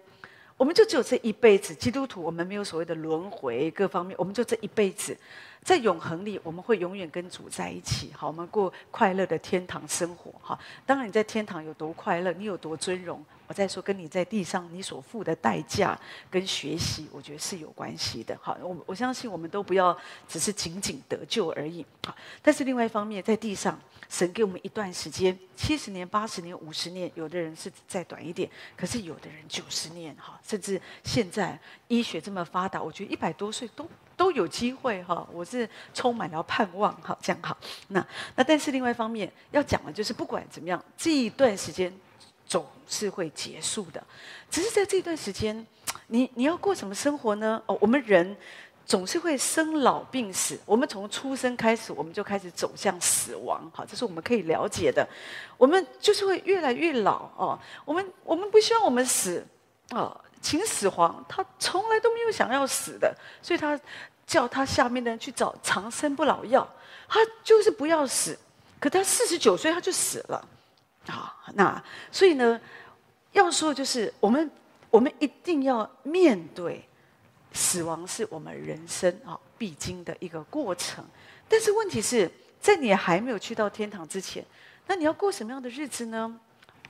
[0.59, 1.73] 我们就只有这一辈子。
[1.73, 5.15] 基督徒，我们没有所谓的轮回，各方面，我们就这一辈子。
[5.63, 8.11] 在永恒里，我们会永远跟主在一起。
[8.13, 10.33] 好，我们过快乐的天堂生活。
[10.41, 18.37] 哈，当然你在天堂有多快乐，你有多尊荣，我再说跟你在地上你所付的代价跟学习，我觉得是有关系的。
[18.39, 21.83] 好，我我相信我们都不要只是仅仅得救而已。
[22.05, 30.15] 好，但是另外一方面，在地上，神给我们一段时间，七十年、八十年、五十年，有的人是再短一点，可是有的人九十年。
[30.15, 33.89] 哈，甚至现在医学这么发达，我觉得一百多岁都。
[34.15, 35.25] 都有机会哈。
[35.31, 37.57] 我是充满了盼望哈，这样好。
[37.87, 41.89] 那那但是另外一方面要讲的就是，不管怎么样，这一段时间
[42.49, 44.03] 总是会结束的。
[44.51, 45.65] 只是在这段时间，
[46.07, 47.61] 你你要过什么生活呢？
[47.67, 48.35] 哦，我们人。
[48.89, 53.69] 总是会生老病死，我们从出生开始，我们就开始走向死亡。
[53.71, 55.07] 好，这是我们可以了解的。
[55.59, 57.59] 我们就是会越来越老哦。
[57.85, 59.45] 我们我们不希望我们死
[59.91, 60.19] 哦。
[60.41, 63.79] 秦始皇他从来都没有想要死的，所以他
[64.25, 66.67] 叫他下面的人去找长生不老药，
[67.07, 68.35] 他就是不要死。
[68.79, 70.47] 可他四十九岁他就死了
[71.09, 71.35] 啊。
[71.55, 72.59] 那所以呢，
[73.31, 74.49] 要说就是我们
[74.89, 76.83] 我们一定要面对。
[77.51, 81.03] 死亡是我们人生啊必经的一个过程，
[81.47, 82.29] 但是问题是
[82.61, 84.45] 在你还没有去到天堂之前，
[84.85, 86.39] 那你要过什么样的日子呢？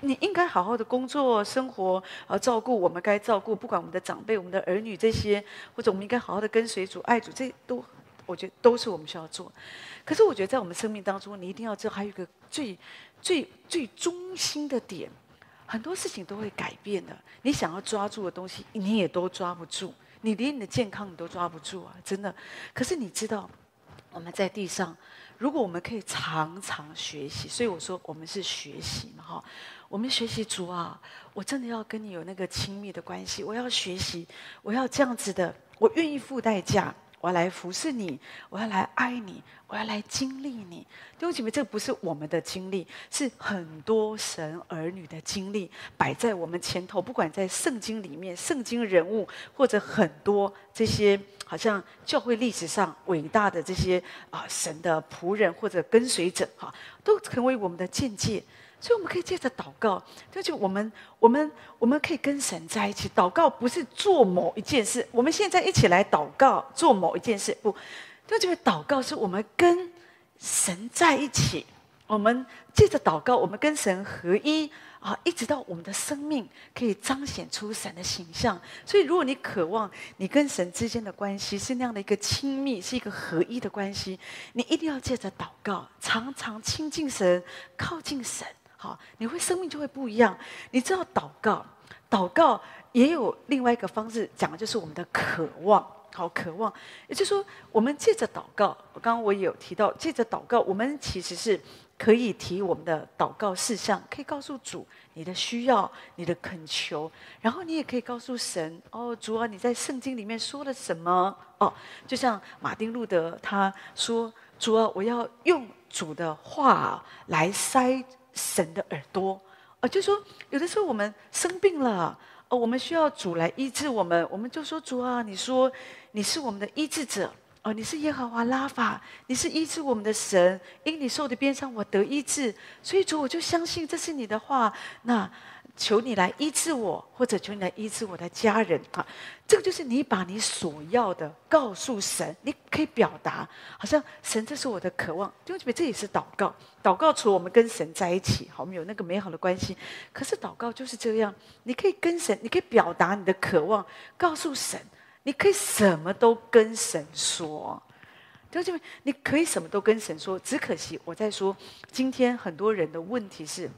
[0.02, 5.42] 你应该好好的工作、生活，啊，照顾我们该照顾，不管我们的长辈、我们的儿女这些，
[5.74, 7.84] 或者我们应该好好的跟随主、爱主，这都
[8.30, 9.52] 我觉得都是我们需要做。
[10.06, 12.78] 可是我觉得在我们生命当中，你一定要知道还有一个最
[13.20, 15.10] 最最中心的点，
[15.66, 17.18] 很多事情都会改变的。
[17.42, 19.92] 你想要抓住的东西，你也都抓不住。
[20.22, 22.34] 你连你的健康你都抓不住啊，真的。
[22.74, 23.50] 可是你知道，
[24.12, 24.96] 我们在地上，
[25.38, 29.44] 如果我们可以常常学习，所以我说我们是学习嘛，哈。
[29.88, 31.02] 我们学习主啊，
[31.34, 34.28] 我真的要跟你有那个亲密的关系，我要学习，
[34.62, 36.94] 我要这样子的，我愿意付代价。
[37.22, 40.86] 我要来服侍你，我要来爱你，我要来经历你。
[41.18, 47.02] 弟兄姐妹，这不是我们的经历，是很多神儿女的经历摆在我们前头。
[47.02, 58.42] 不管在圣经里面，圣经人物，或者很多这些好像教会历史上伟大的这些啊神的仆人或者跟随者，哈，都成为我们的见解。
[58.82, 65.08] 所以我们可以借着祷告，就就我们我们我们可以跟神在一起祷告，不是做某一件事。
[65.12, 67.76] 我们现在一起来祷告，做某一件事，不，
[68.28, 69.92] 就这个祷告是我们跟
[70.40, 71.66] 神在一起。
[72.08, 74.68] 我们借着祷告，我们跟神合一
[75.00, 78.60] 啊，一直到我们的生命可以彰显出神的形象。
[78.84, 79.88] 所以，如果你渴望
[80.18, 84.20] 你跟神之间的关系是那样的一个亲密，是一个合一的关系，
[84.54, 87.44] 你一定要借着祷告，常常亲近神，
[87.78, 88.48] 靠近神。
[88.82, 90.38] 好，你会生命就会不一样。
[90.72, 91.66] 你知道祷告，
[92.10, 92.62] 祷告
[92.94, 95.86] 也有另外一个方式讲的，就是我们的渴望。
[96.14, 96.74] 好，渴望，
[97.08, 101.60] 也就是说，我们借着祷告，我刚刚我也有提到，借着祷告，我们其实是
[101.98, 107.12] 可以提我们的祷告事项，可以告诉主你的需要、你的恳求，
[107.42, 111.36] 然后你也可以告诉神，哦，主啊，你在圣经里面说了什么？
[111.60, 111.72] 哦，
[112.08, 118.04] 就像马丁路德他说，主啊，我要用主的话来塞。
[118.34, 119.40] 神的耳朵，
[119.80, 125.72] 啊，就说有的时候我们生病了，呃，我们需要主来医治我们，我们就说主啊，你说
[126.12, 135.30] 你是我们的医治者，哦，你是耶和华拉法，你是医治我们的神，因你受的鞭伤，我得医治，所以主我就相信这是你的话，那。
[135.78, 139.06] 求你来医治我，或者求你来医治我的家人啊！
[139.48, 145.30] 这个就是你把你所要的告诉神，你可以表达，好像神，这是我的渴望。
[145.46, 146.54] 弟兄姐妹，这也是祷告。
[146.84, 149.78] 祷告除了我们跟神在一起，好，我们有那个美好的关系。
[150.12, 153.86] 可是祷告就是这样，你可以跟神，你可以表达你的渴望，
[154.18, 154.80] 告诉神，
[155.24, 157.82] 你可以什么都跟神说。
[158.52, 161.56] 弟兄姐妹，你可以什么都跟神说，只可惜我在说，
[161.92, 163.70] 今天很多人的问题是。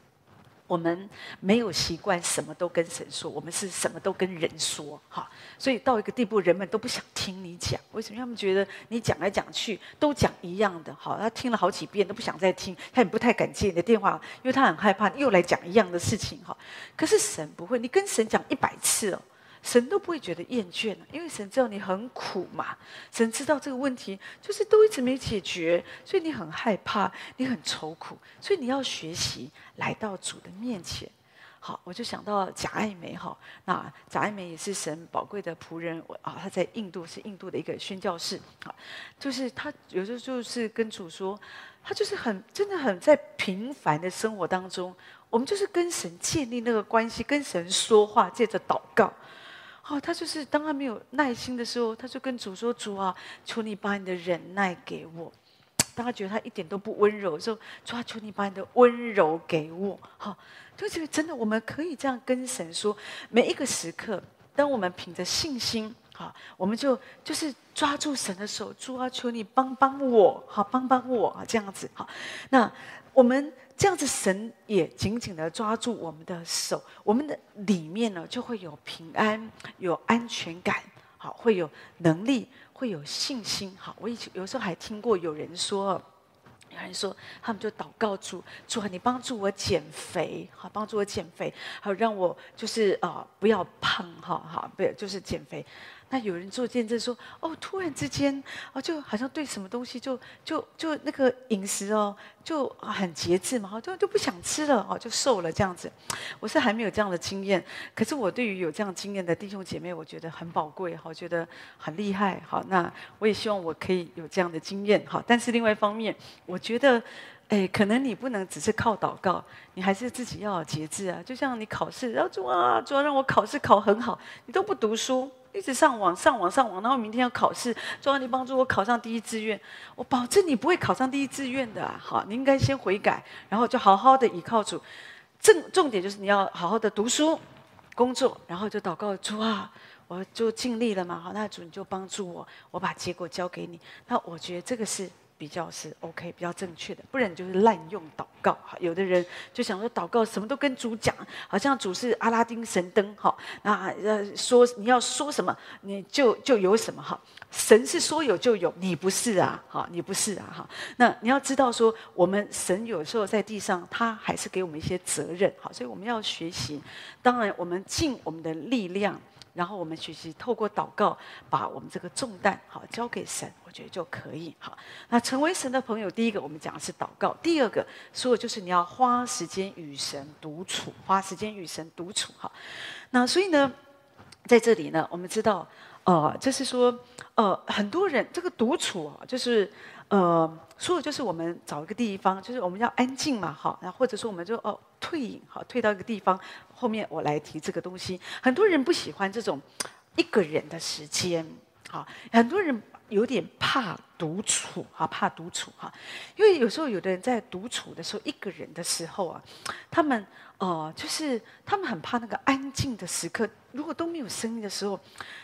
[0.71, 1.09] 我们
[1.41, 5.29] 没有习惯什么都跟神说，我们是什么都跟人说，哈，
[5.59, 7.77] 所以到一个地步，人们都不想听你讲。
[7.91, 8.17] 为什么？
[8.17, 16.55] 他们觉得你讲来讲去都讲一样的，哈，他听了好几遍都不想再听，他也不太敢接你的电话，因为他很害怕又来讲一样的事情，哈。
[16.95, 19.21] 可是神不会，你跟神讲一百次哦。
[19.61, 22.75] 神都不会觉得厌倦，因为神知道你很苦嘛。
[23.11, 31.09] 神知道这个问题就是都一直没解决，所以你很害怕，你很愁苦，所以你要学习来到主的面前。
[31.63, 38.73] 好，我就想到贾爱梅哈，那贾爱梅也是神宝贵的仆人啊，他在印度是印度的一个宣教士啊，
[39.19, 41.39] 就是他有时候就是跟主说，
[41.83, 44.91] 他就是很真的很在平凡的生活当中，
[45.29, 49.13] 我们就是跟神建立那个关系，跟神说话，借着祷告。
[49.91, 55.29] 哦，他就是当他没有耐心的时候，他就跟主说：“主啊，求你把你的忍耐给我。”
[55.93, 59.99] 当他觉得他一点都不温柔的时候，主啊，求你把你的温柔给我。
[60.17, 60.37] 好，
[60.77, 62.95] 就觉得真的，我们可以这样跟神说。
[63.29, 64.23] 每一个时刻，
[64.55, 71.91] 当我们凭着信心，好，我们就就是抓住神的手，主啊，求你帮帮我，好，帮帮我啊，这样子。
[71.93, 72.07] 好，
[72.49, 72.71] 那
[73.11, 73.51] 我们。
[73.81, 80.75] 这样子，神也紧紧的抓住我们的手，我们的里面呢就会有平安、有安全感。
[81.17, 81.67] 好，会有
[81.97, 83.75] 能力，会有信心。
[83.79, 85.99] 好，我以前有时候还听过有人说。
[86.69, 95.65] 有人说，他们就祷告主，主啊，你帮助我减肥，好，帮助我减肥，好，让我就是啊、不要胖，哈，好，不要就是减肥。
[96.11, 98.43] 那有人做见证说，哦，突然之间，
[98.73, 105.89] 哦，就好像对什么东西就就就那个饮食哦，就很节制嘛，就就不想吃了，哦，就瘦了这样子。
[106.41, 107.63] 我是还没有这样的经验，
[107.95, 111.47] 可是我对于有这样经验的弟兄姐妹，我觉得很宝贵，哈，觉得
[111.77, 115.23] 很厉害，好，那我也希望我可以有这样的经验，好。
[115.25, 116.13] 但是另外一方面，
[116.45, 117.01] 我觉得，
[117.47, 119.41] 哎，可能你不能只是靠祷告，
[119.75, 121.23] 你还是自己要有节制啊。
[121.25, 125.31] 就像你考试，然后主啊，主要让我考试考很好，你都不读书。
[125.53, 129.59] 一直上网，上网，上网，然后明天要考试，中央，你帮助我考上第一志愿，
[129.95, 134.81] 我保证你不会考上第一志愿的，好，你应该先悔改，然后就好好的倚靠主。
[135.39, 137.39] 重重点就是你要好好的读书、
[137.95, 139.71] 工作，然后就祷告主啊，
[140.07, 143.79] 我就尽力了嘛，好，那主你就帮助我，我把结果交给你。
[144.07, 145.09] 那我觉得这个是。
[145.41, 148.53] 比较是 OK，比较正确的，不然就是滥用祷告。
[148.63, 151.15] 哈，有的人就想说祷告什么都跟主讲，
[151.47, 153.15] 好像主是阿拉丁神灯。
[153.15, 157.01] 哈，那呃说你要说什么，你就就有什么。
[157.01, 159.59] 哈，神是说有就有，你不是啊。
[159.67, 160.45] 哈，你不是啊。
[160.55, 165.51] 哈，那你要知道说，我们神有时候在地上，他还是给我们一些责任。
[165.59, 166.79] 好，所以我们要学习。
[167.23, 169.19] 当然，我们尽我们的力量。
[169.53, 171.17] 然后我们学习透过祷告，
[171.49, 174.77] 把我们这个重担好交给神，我觉得就可以好。
[175.09, 182.51] 那成为神的朋友，第一个我们讲的是祷告，第二个说的就是你要花时间与神独处，花时间与神独处哈。
[183.09, 183.71] 那所以呢，
[184.45, 185.67] 在这里呢，我们知道，
[186.03, 186.97] 呃，就是说，
[187.35, 189.71] 呃，很多人这个独处啊，就是。
[190.11, 196.37] 呃，说的就是我们找一个地方，就是我们要安静嘛，好，然后或者说我们就哦退隐，好，退到一个地方。
[196.81, 199.61] 后面我来提这个东西，很多人不喜欢这种
[200.17, 201.45] 一个人的时间，
[201.87, 205.93] 好，很多人有点怕独处，啊，怕独处哈，
[206.35, 209.39] 因为有时候有的人在独处的时候，一个人的时候啊，
[209.91, 210.25] 他们
[210.57, 214.99] 呃，就是他们很怕那个安静的时刻，如果都没有声音的时候，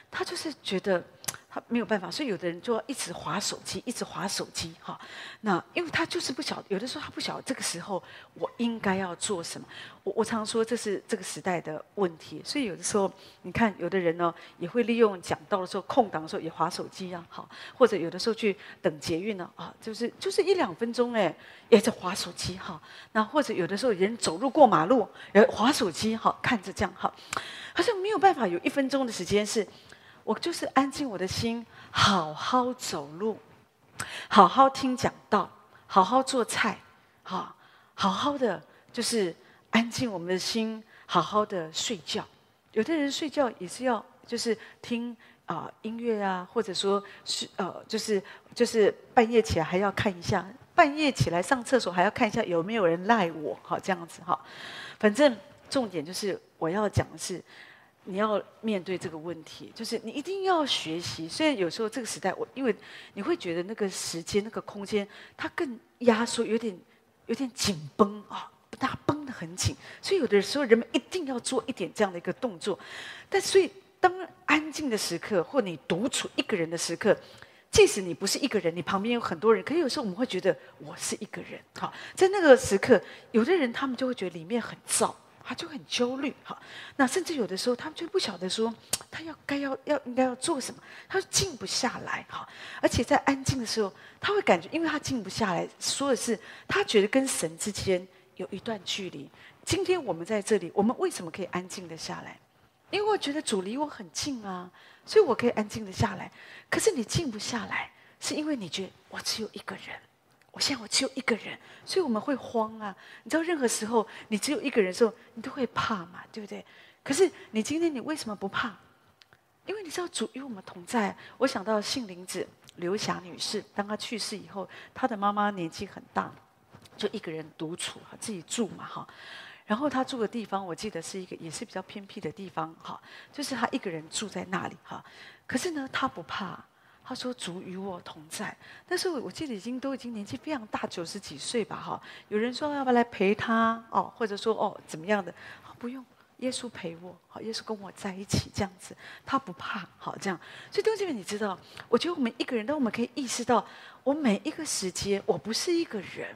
[0.09, 1.05] 他就是觉得。
[1.49, 4.99] 他没有办法，所以有的人就要一直划手机，一直划手机，哈。
[5.41, 9.65] 那因为他就是不晓得，有的时候他不晓得这个时候我应该要做什么。
[10.03, 13.11] 我我常说这是这个时代的问题，所以有的时候
[13.43, 21.33] 你看，有的人呢也会利用讲到的时候空档的时候也划手机啊，好，或者有的时候去等捷运呢，啊，就是就是一两分钟哎，
[21.69, 22.79] 也在划手机哈。
[23.13, 27.13] 那或者有的时候人走路过马路，也划手机哈，看着这样哈，
[27.73, 29.65] 好像没有办法有一分钟的时间是。
[30.27, 33.39] 我就是安静我的心，好好走路，
[34.27, 35.49] 好好听讲道，
[35.85, 36.77] 好好做菜，
[37.23, 37.55] 好，
[37.93, 38.61] 好好的
[38.91, 39.33] 就是
[39.69, 42.25] 安静我们的心，好好的睡觉。
[42.73, 48.21] 有的人睡觉也是要就是听啊、音乐啊，或者说是呃就是
[48.53, 54.37] 就是半夜起来还要看一下，半夜起来上厕所还要看一下有没有人赖我，好这样子哈。
[54.99, 55.37] 反正
[55.69, 57.41] 重点就是我要讲的是。
[58.09, 61.27] 你要面对这个问题，就是你一定要学习。
[61.27, 62.73] 虽然有时候这个时代，我因为
[63.13, 66.77] 你会觉得那个时间、那个空间，它更压缩，有点
[67.25, 69.75] 有点紧绷啊，不大绷得很紧。
[70.01, 72.79] 所以有的时候人们一定要做一点这样的一个动作。
[73.29, 74.11] 但所以当
[74.45, 77.15] 安静的时刻，或你独处一个人的时刻，
[77.69, 81.59] 即使你不是一个人，你旁边有很多人，可是有时候我们会觉得我是一个人。
[81.77, 85.13] 好，在那个时刻，有的人他们就会觉得里面很燥。
[85.49, 86.61] 他就很焦虑，哈，
[86.97, 88.73] 那甚至有的时候，他们就不晓得说，
[89.09, 92.45] 他要该要要应该要做什么，他就静不下来，哈，
[92.81, 98.05] 而且在安静的时候，他会感觉，因为他静不下来，说的是他觉得跟神之间
[98.35, 99.29] 有一段距离。
[99.63, 102.37] 今天我们在这里，我们为什么可以安静的下来？
[102.91, 104.69] 因为我觉得主离我很近啊，
[105.05, 106.29] 所以我可以安静的下来。
[106.69, 109.95] 可是你静不下来，是因为你觉得我只有一个人。
[110.57, 112.95] 我现在我只有一个人，所以我们会慌啊！
[113.21, 116.65] 你知道，任何时候你只有一个人的时候，你都会怕嘛，对不对？
[117.03, 118.75] 可是你今天你为什么不怕？
[119.67, 121.15] 因为你知道主与我们同在。
[121.37, 126.31] 我想到杏林子刘霞女士，当她去世以后，她的妈妈年纪很大，
[126.97, 129.07] 就一个人独处哈，自己住嘛，哈。
[129.67, 132.99] 然后她住的地方，我记得是一个也是比较偏僻的地方，哈，
[133.31, 135.05] 就是她一个人住在那里，哈。
[135.45, 136.65] 可是呢，她不怕。
[137.07, 138.53] 他说：“主与我同在。”
[138.85, 142.01] 但是我记得已经都已经年纪非常大，九十几岁吧，哈。
[142.27, 145.33] 有人说要不要来陪他哦，或者说哦怎么样的？
[145.79, 146.03] 不用，
[146.37, 150.39] 耶稣陪我，好，耶稣跟我在一起，这样子，他不怕，好这样。
[150.71, 153.63] 所以弟兄姐妹，你知道，我觉得我们一个人，当我们可以意识到，
[154.03, 156.35] 我每一个时间，我不是一个人，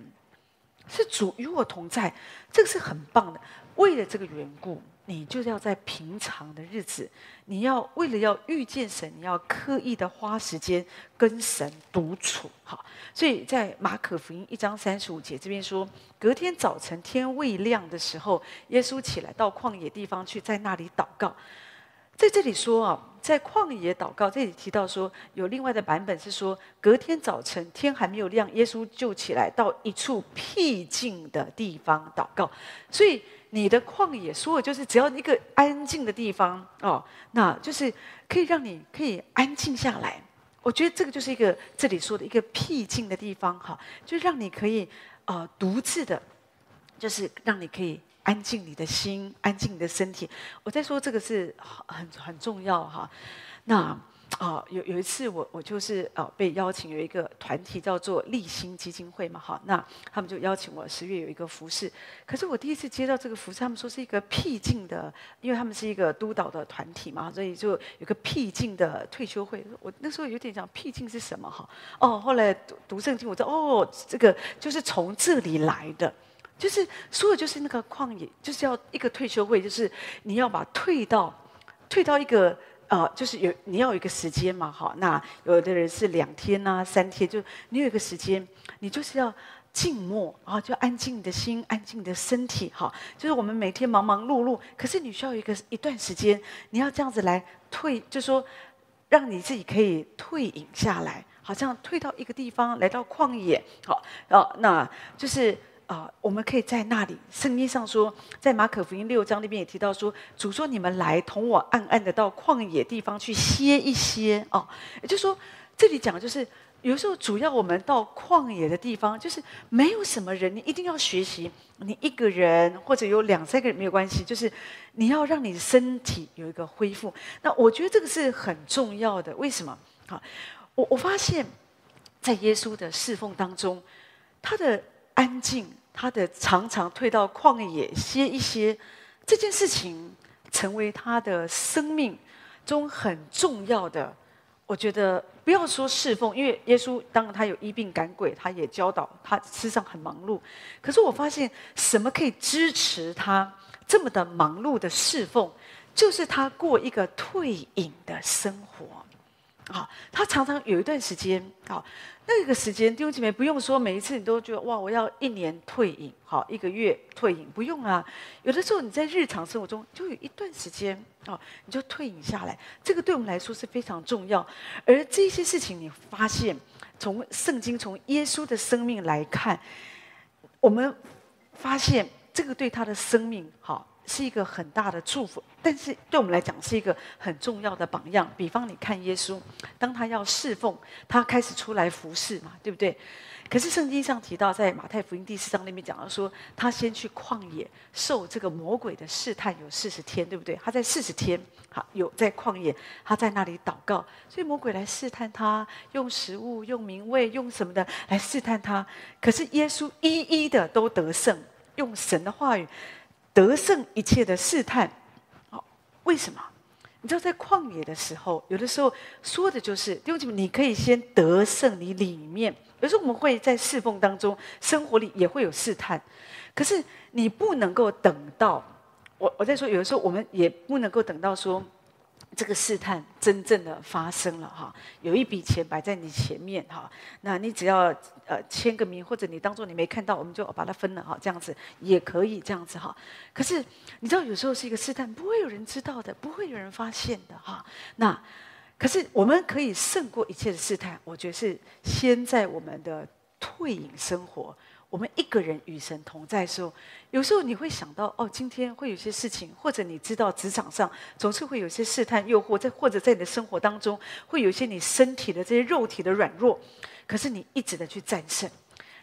[0.88, 2.14] 是主与我同在，
[2.52, 3.42] 这个是很棒的。
[3.78, 7.10] 为了这个缘故，你就是要在平常的日子，
[7.46, 10.86] 你要为了要遇见神，你要刻意的花时间
[11.18, 12.50] 跟神独处。
[12.64, 15.88] 好，所以在马可福音一章三十五节这边说，
[16.20, 21.36] 隔天早晨天未亮的时候，耶稣起来到旷野地方去，在那里祷告。
[22.16, 32.50] 在这里说啊，在旷野祷告，这里提到说，有另外的版本是说，隔天早晨天还没有亮，耶稣就起来到一处僻静的地方祷告。
[32.92, 37.94] 所以你的旷野，所有就是只要一个安静的地方哦，那就是
[38.28, 40.22] 可以让你可以安静下来。
[40.62, 44.90] 我觉得这个就是一个这里说的一个僻静的地方，哈，就让你可以
[45.26, 46.22] 啊独自的，
[47.00, 48.02] 就是让你可以。
[48.24, 50.30] 安静你的心，安静你的身体。
[50.62, 51.52] 我在说这个是
[51.88, 53.10] 很很重要哈。
[53.64, 54.00] 那
[54.40, 59.62] 啊，有有一次我我就是啊被邀请有一个团体叫做立新基金会嘛哈。
[59.66, 61.92] 那他们就邀请我十月有一个服饰。
[62.26, 69.64] 可是我第一次接到这个服饰，他们说是一个僻静的，因为他们是一个督导的团体嘛，所以就有个僻静的退休会。
[69.80, 71.70] 我那时候有点想僻静是什么哈？
[72.00, 76.12] 哦，后来读读圣经，我知道哦，这个就是从这里来的。
[76.58, 81.34] 就是说的，就是那个旷野，就是要一个退休会，就是你要把退到，
[81.90, 82.56] 退到一个
[82.92, 84.94] 呃，就是有你要有一个时间嘛，哈。
[84.98, 88.46] 那有的人是两天呐、啊，三天，就你有一个时间，
[88.80, 89.34] 你就是要
[89.72, 92.94] 静默啊，就安静的心，安静的身体，哈。
[93.18, 96.38] 就是我们每天忙忙碌碌，可是你需要一个一段时间，
[96.72, 98.46] 你要这样子来退，就说
[99.08, 104.86] 让你自己可以退隐下来，好像退到一个地方，来到旷野，好，哦，那
[105.16, 105.58] 就是。
[105.92, 107.18] 啊、我们可以在那里。
[107.30, 114.66] 圣经上说，在马可福音六章那边也提到说，主说你们来同我暗暗的到旷野地方去歇一歇哦。
[115.02, 115.38] 也就是说，
[115.76, 116.48] 这里讲就是，
[116.82, 124.50] 有时候主要我们到旷野的地方，就是没有什么人，你一定要学习，你一个人或者有两三个人没有关系，就是
[124.94, 127.14] 你要让你的身体有一个恢复。
[127.42, 129.36] 那我觉得这个是很重要的。
[129.36, 129.78] 为什么？
[130.08, 130.24] 好，
[130.74, 131.46] 我我发现，
[132.22, 133.84] 在耶稣的侍奉当中，
[134.42, 134.82] 他的
[135.16, 135.70] 安静。
[135.94, 138.78] 他的常常退到旷野歇一歇，
[139.26, 140.16] 这件事情
[140.52, 142.18] 成为他的生命
[142.66, 144.14] 中很重要的。
[144.66, 150.40] 我觉得不要说侍奉，因为耶稣当然他有医病赶鬼，他也教导，他事实上很忙碌。
[150.82, 153.54] 可是我发现什么可以支持他
[153.86, 155.52] 这么的忙碌的侍奉，
[155.94, 158.86] 就是他过一个退隐的生活。
[159.72, 161.84] 好，他常常有一段时间，好。
[162.28, 168.06] 那个时间，弟兄姐妹不用说，每一次你都觉得哇，我要一年退隐，好，一个月退隐，不用啊。
[168.44, 174.46] 有的时候你在日常生活中就有一段时间，哦，你就退隐下来，这个对我们来说是非常重要。
[174.86, 176.56] 而这些事情，你发现
[177.00, 179.60] 从圣经、从耶稣的生命来看，
[180.62, 180.96] 我们
[181.54, 183.86] 发现这个对他的生命，好。
[184.12, 188.30] 是一个很大的祝福，但是对我们来讲是一个很重要的榜样。
[188.36, 189.40] 比方你看耶稣，
[189.80, 192.98] 当他要侍奉，他开始出来服侍嘛，对不对？
[193.50, 200.60] 可是圣经上提到，在马太福音第四章那边讲到说，他先去旷野受这个魔鬼的试探，有四十天，对不对？
[200.62, 201.40] 他在四十天，
[201.70, 208.86] 好，有在旷野，他在那里祷告，所以魔鬼来试探他，用食物、用名位、用什么的来试探他。
[209.22, 211.38] 可是耶稣一一的都得胜，
[211.76, 212.68] 用神的话语。
[213.34, 214.92] 得胜一切的试探，
[215.50, 215.64] 好，
[216.04, 216.42] 为什么？
[217.02, 226.02] 你知道，在旷野的时候，有的时候说的就是，弟兄姐妹，你可以先得胜，你里面有时候我们会在侍奉当中，生活里也会有试探，
[226.54, 228.64] 可是你不能够等到
[229.18, 231.64] 我，我在说，有的时候我们也不能够等到说。
[232.36, 236.90] 这个试探真正的发生了哈，有一笔钱摆在你前面哈，
[237.22, 237.94] 那你只要
[238.26, 242.96] 呃签个名，或者你当做你没看到，我们就把它分了哈，这样子也可以这样子哈。
[243.34, 243.64] 可是
[244.00, 247.66] 你知道有时候是一个试探，不会有人知道的，不会有人发现的哈。
[247.96, 248.20] 那
[248.78, 253.08] 可是我们可以胜过一切的试探，我觉得是先在我们的
[253.40, 254.56] 退隐生活。
[254.92, 256.72] 我们一个人与神同在的时候，
[257.12, 266.60] 有时候你会想到哦，今天会有些事情，或者你知道职场上总是会有些试探、诱惑，在或者在你的生活当中会有一些你身体的这些肉体的软弱，
[267.08, 268.50] 可是你一直的去战胜。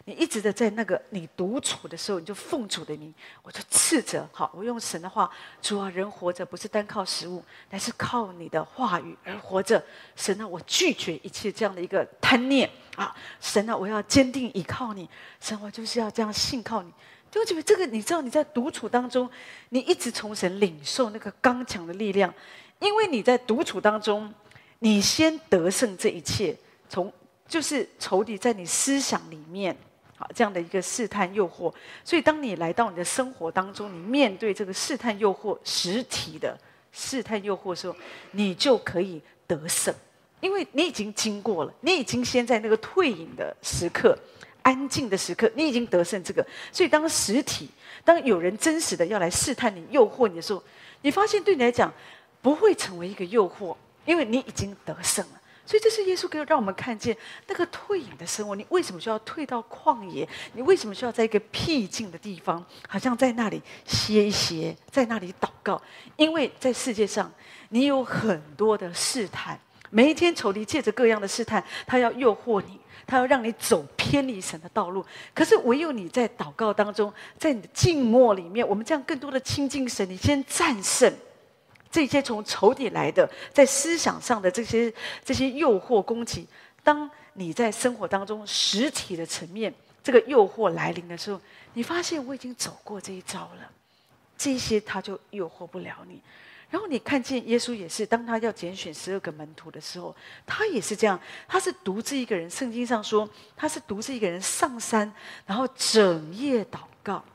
[0.05, 4.27] 你一直的在那个你独处的时候，你就奉主的名，我就斥责。
[4.31, 5.29] 好，我用神的话，
[5.61, 9.83] 主啊，人活着不是单靠食物，乃是靠你的话语而活着。
[10.15, 13.15] 神啊，我拒绝一切这样的一个贪念啊！
[13.39, 15.07] 神啊，我要坚定依靠你。
[15.39, 16.91] 神，我就是要这样信靠你。
[17.29, 19.29] 就觉得这个，你知道你在独处当中，
[19.69, 22.33] 你一直从神领受那个刚强的力量，
[22.79, 24.33] 因为你在独处当中，
[24.79, 26.57] 你先得胜这一切，
[26.89, 27.13] 从
[27.47, 29.77] 就是仇敌在你思想里面。
[30.19, 31.73] 好，这样的一个试探诱惑。
[32.03, 36.59] 所以，当你来到你的生活当中，你面对这个试探诱惑实体的
[36.91, 37.95] 试探诱惑的时候，
[38.31, 39.95] 你就可以得胜，
[40.41, 44.13] 因为你已经经过了，你已经先在那个退隐的时刻、
[44.61, 46.45] 安静的时刻，你已经得胜这个。
[46.69, 47.69] 所以，当实体，
[48.03, 50.61] 当有人真实的要来试探你、诱惑你的时候，
[51.01, 51.89] 你发现对你来讲
[52.41, 53.73] 不会成为一个诱惑，
[54.05, 55.38] 因为你已经得胜了。
[55.69, 57.15] 所以这是耶稣给让我们看见
[57.45, 58.55] 那个退隐的生活。
[58.55, 60.27] 你为什么需要退到旷野？
[60.53, 65.79] 你为什么需要在一个僻静的地方，好像在那里歇一歇，在那里祷告？
[66.15, 67.31] 因为在世界上，
[67.69, 69.59] 你有很多的试探，
[69.91, 75.05] 每一天仇敌借着各样的试探，他要诱惑你，他要让你走偏离神的道路。
[75.35, 81.13] 可是唯有你在祷告当中，在你的静默里面，我们这样更多的亲近神，你先战胜。
[81.91, 86.47] 这些从仇敌来的，在思想上的这些这些诱惑攻击，
[86.83, 89.73] 当你在生活当中实体的层面，
[90.03, 91.39] 这个诱惑来临的时候，
[91.73, 93.71] 你发现我已经走过这一招了，
[94.37, 96.21] 这些他就诱惑不了你。
[96.69, 100.15] 然后你看见耶稣也是，当他要拣选十二个门徒的时候，
[100.45, 102.47] 他也是这样，他是独自一个人。
[102.47, 103.27] 圣经上说，
[103.57, 105.11] 他是独自一个人上山，
[105.47, 107.25] 然后整夜祷告。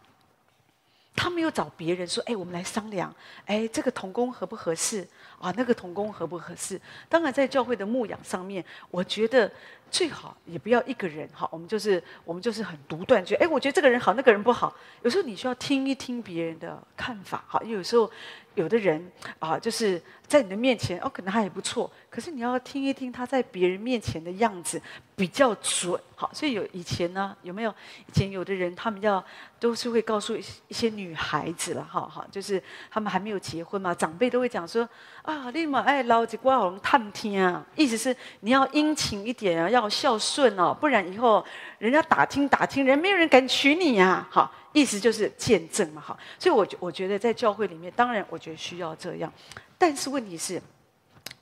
[1.17, 3.15] 他没有找别人说：“哎，我们来商量，
[3.47, 5.07] 哎，这个童工合不合适
[5.39, 5.53] 啊？
[5.57, 9.51] 那个童工合不合适？”当然，在教会的牧养上面，我觉得
[9.95, 11.49] 最好也不要一个人哈。
[11.53, 14.75] 我们就是我们就是很独断，觉得哎，我觉得这个人好，那个人不好。
[15.03, 17.61] 有时候你需要听一听别人的看法哈。
[17.63, 18.11] 因为有时候
[18.57, 24.83] 有的人啊，就是在你的面前哦，可能他也不错，可是你要听一听他在别人面前的样子
[25.15, 26.01] 比较准。
[26.17, 27.71] 好，所以有以前呢，有没有
[28.09, 29.25] 以前有的人他们要。
[29.61, 30.43] 都是会告诉一
[30.75, 34.87] 些女孩子了，哈哈，就是他们还没有结婚嘛，长辈都会讲说
[35.23, 41.45] 啊，你们爱捞几瓜红探听啊，意思是你要殷勤一点啊，要孝顺哦，不然以后
[41.79, 49.33] 人家打听打听，人没有人敢娶你呀，好，意思就是见证嘛，好，所以我我觉得在教会里面，当然我觉得需要这样，
[49.79, 50.61] 但是问题是，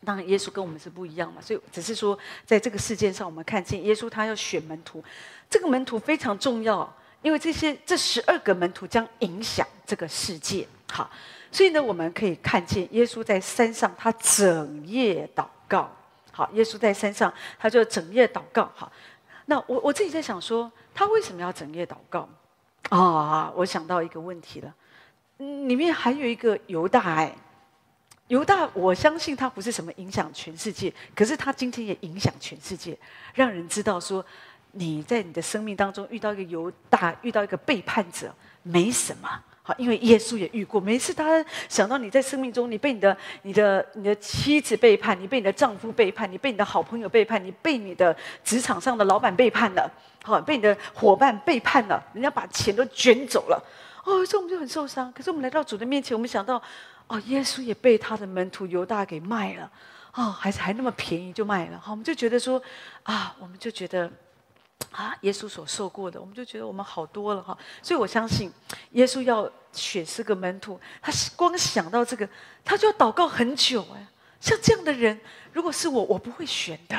[0.05, 5.03] 当然耶稣跟我们是不一样嘛，所以只是说在这个世界上，我们看见耶稣他要选门徒，
[5.49, 6.93] 这个门徒非常重要。
[7.23, 11.09] 因为这些这十二个门徒将影响这个世界，好，
[11.53, 15.89] 所以呢，我们可以看见耶稣在山上，他整夜祷告，
[16.33, 18.91] 好，耶稣在山上，他就整夜祷告，好，
[19.47, 22.29] 那我我自己在想说，他为什么要整夜祷告？
[22.89, 24.75] 啊、哦，我想到一个问题了，
[25.37, 27.33] 里面还有一个犹大，哎，
[28.27, 32.99] 犹大，我相信他不是什么影响全世界，可是他今天也影响全世界，
[33.35, 34.25] 让人知道说。
[34.75, 39.29] 你在你的生命当中遇到一个犹大，遇到一个背叛者，没什么，
[39.65, 40.81] 好，因为耶稣也遇过。
[40.81, 49.89] 每次他想到你在生命中，你被你的、你的、你的妻子背叛，你被你的丈夫背叛，你被你的好朋友背叛，你被你的职场上的老板背叛了，
[50.25, 53.65] 好，被你的伙伴背叛了，人家把钱都卷走了，
[54.03, 55.13] 哦，所以我们就很受伤。
[55.13, 56.61] 可是我们来到主的面前，我们想到，
[57.07, 59.71] 哦，耶稣也被他的门徒犹大给卖了，
[60.15, 62.61] 哦，还是还那么便宜就卖了，好，我们就觉得说，
[63.05, 64.11] 啊，我们就觉得。
[64.91, 67.57] 啊，耶稣所受过的，我们就觉得我们好多了哈。
[67.83, 68.53] 所以我相信，
[68.91, 72.29] 耶稣要选十个门徒，他光想到这个，
[72.65, 74.07] 他就要祷告很久哎。
[74.41, 75.19] 像这样的人，
[75.53, 76.97] 如果是我，我不会选的。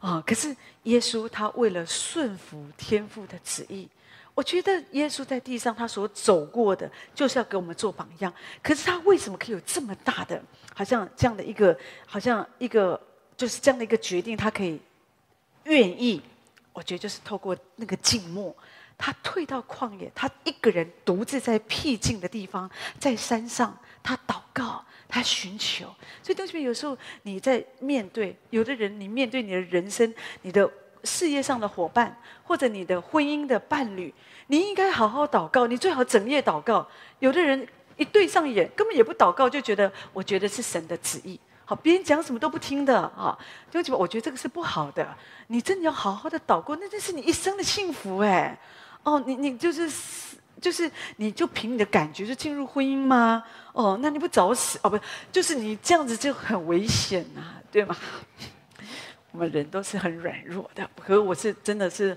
[0.00, 3.88] 啊，可是耶稣他为了顺服天父的旨意，
[4.32, 8.32] 我觉得耶稣在地上他所走过的，就是要给我们做榜样。
[8.62, 10.40] 可是他为什么可以有这么大的，
[10.72, 12.98] 好像这样的一个，好像一个
[13.36, 14.80] 就是这样的一个决定，他可以
[15.64, 16.22] 愿意。
[16.78, 18.56] 我觉得就是透过那个静默，
[18.96, 22.70] 他退到旷野，他一个人独自在僻静的地方，
[23.00, 25.86] 在山上，他祷告，他寻求。
[26.22, 30.70] 所以，同学们，有时候你在面对有的人，你面对你的人生、你的
[31.02, 34.14] 事业上的伙伴，或者你的婚姻的伴侣，
[34.46, 35.66] 你应该好好祷告。
[35.66, 36.88] 你最好整夜祷告。
[37.18, 37.66] 有的人
[37.96, 41.40] 一对上眼，根本也不祷告，就觉得我觉得是神的旨意。
[41.68, 43.38] 好，别人讲什么都不听的啊！
[43.70, 45.06] 就基本，我觉得这个是不好的。
[45.48, 48.58] 你真的要好好的祷告，那这是你一生的幸福哎！
[49.02, 49.86] 哦，你你就是
[50.62, 53.44] 就是，你就凭你的感觉就进入婚姻吗？
[53.74, 54.88] 哦，那你不找死哦？
[54.88, 54.98] 不，
[55.30, 57.94] 就是你这样子就很危险呐、啊，对吗？
[59.32, 62.16] 我们人都是很软弱的，可是我是真的是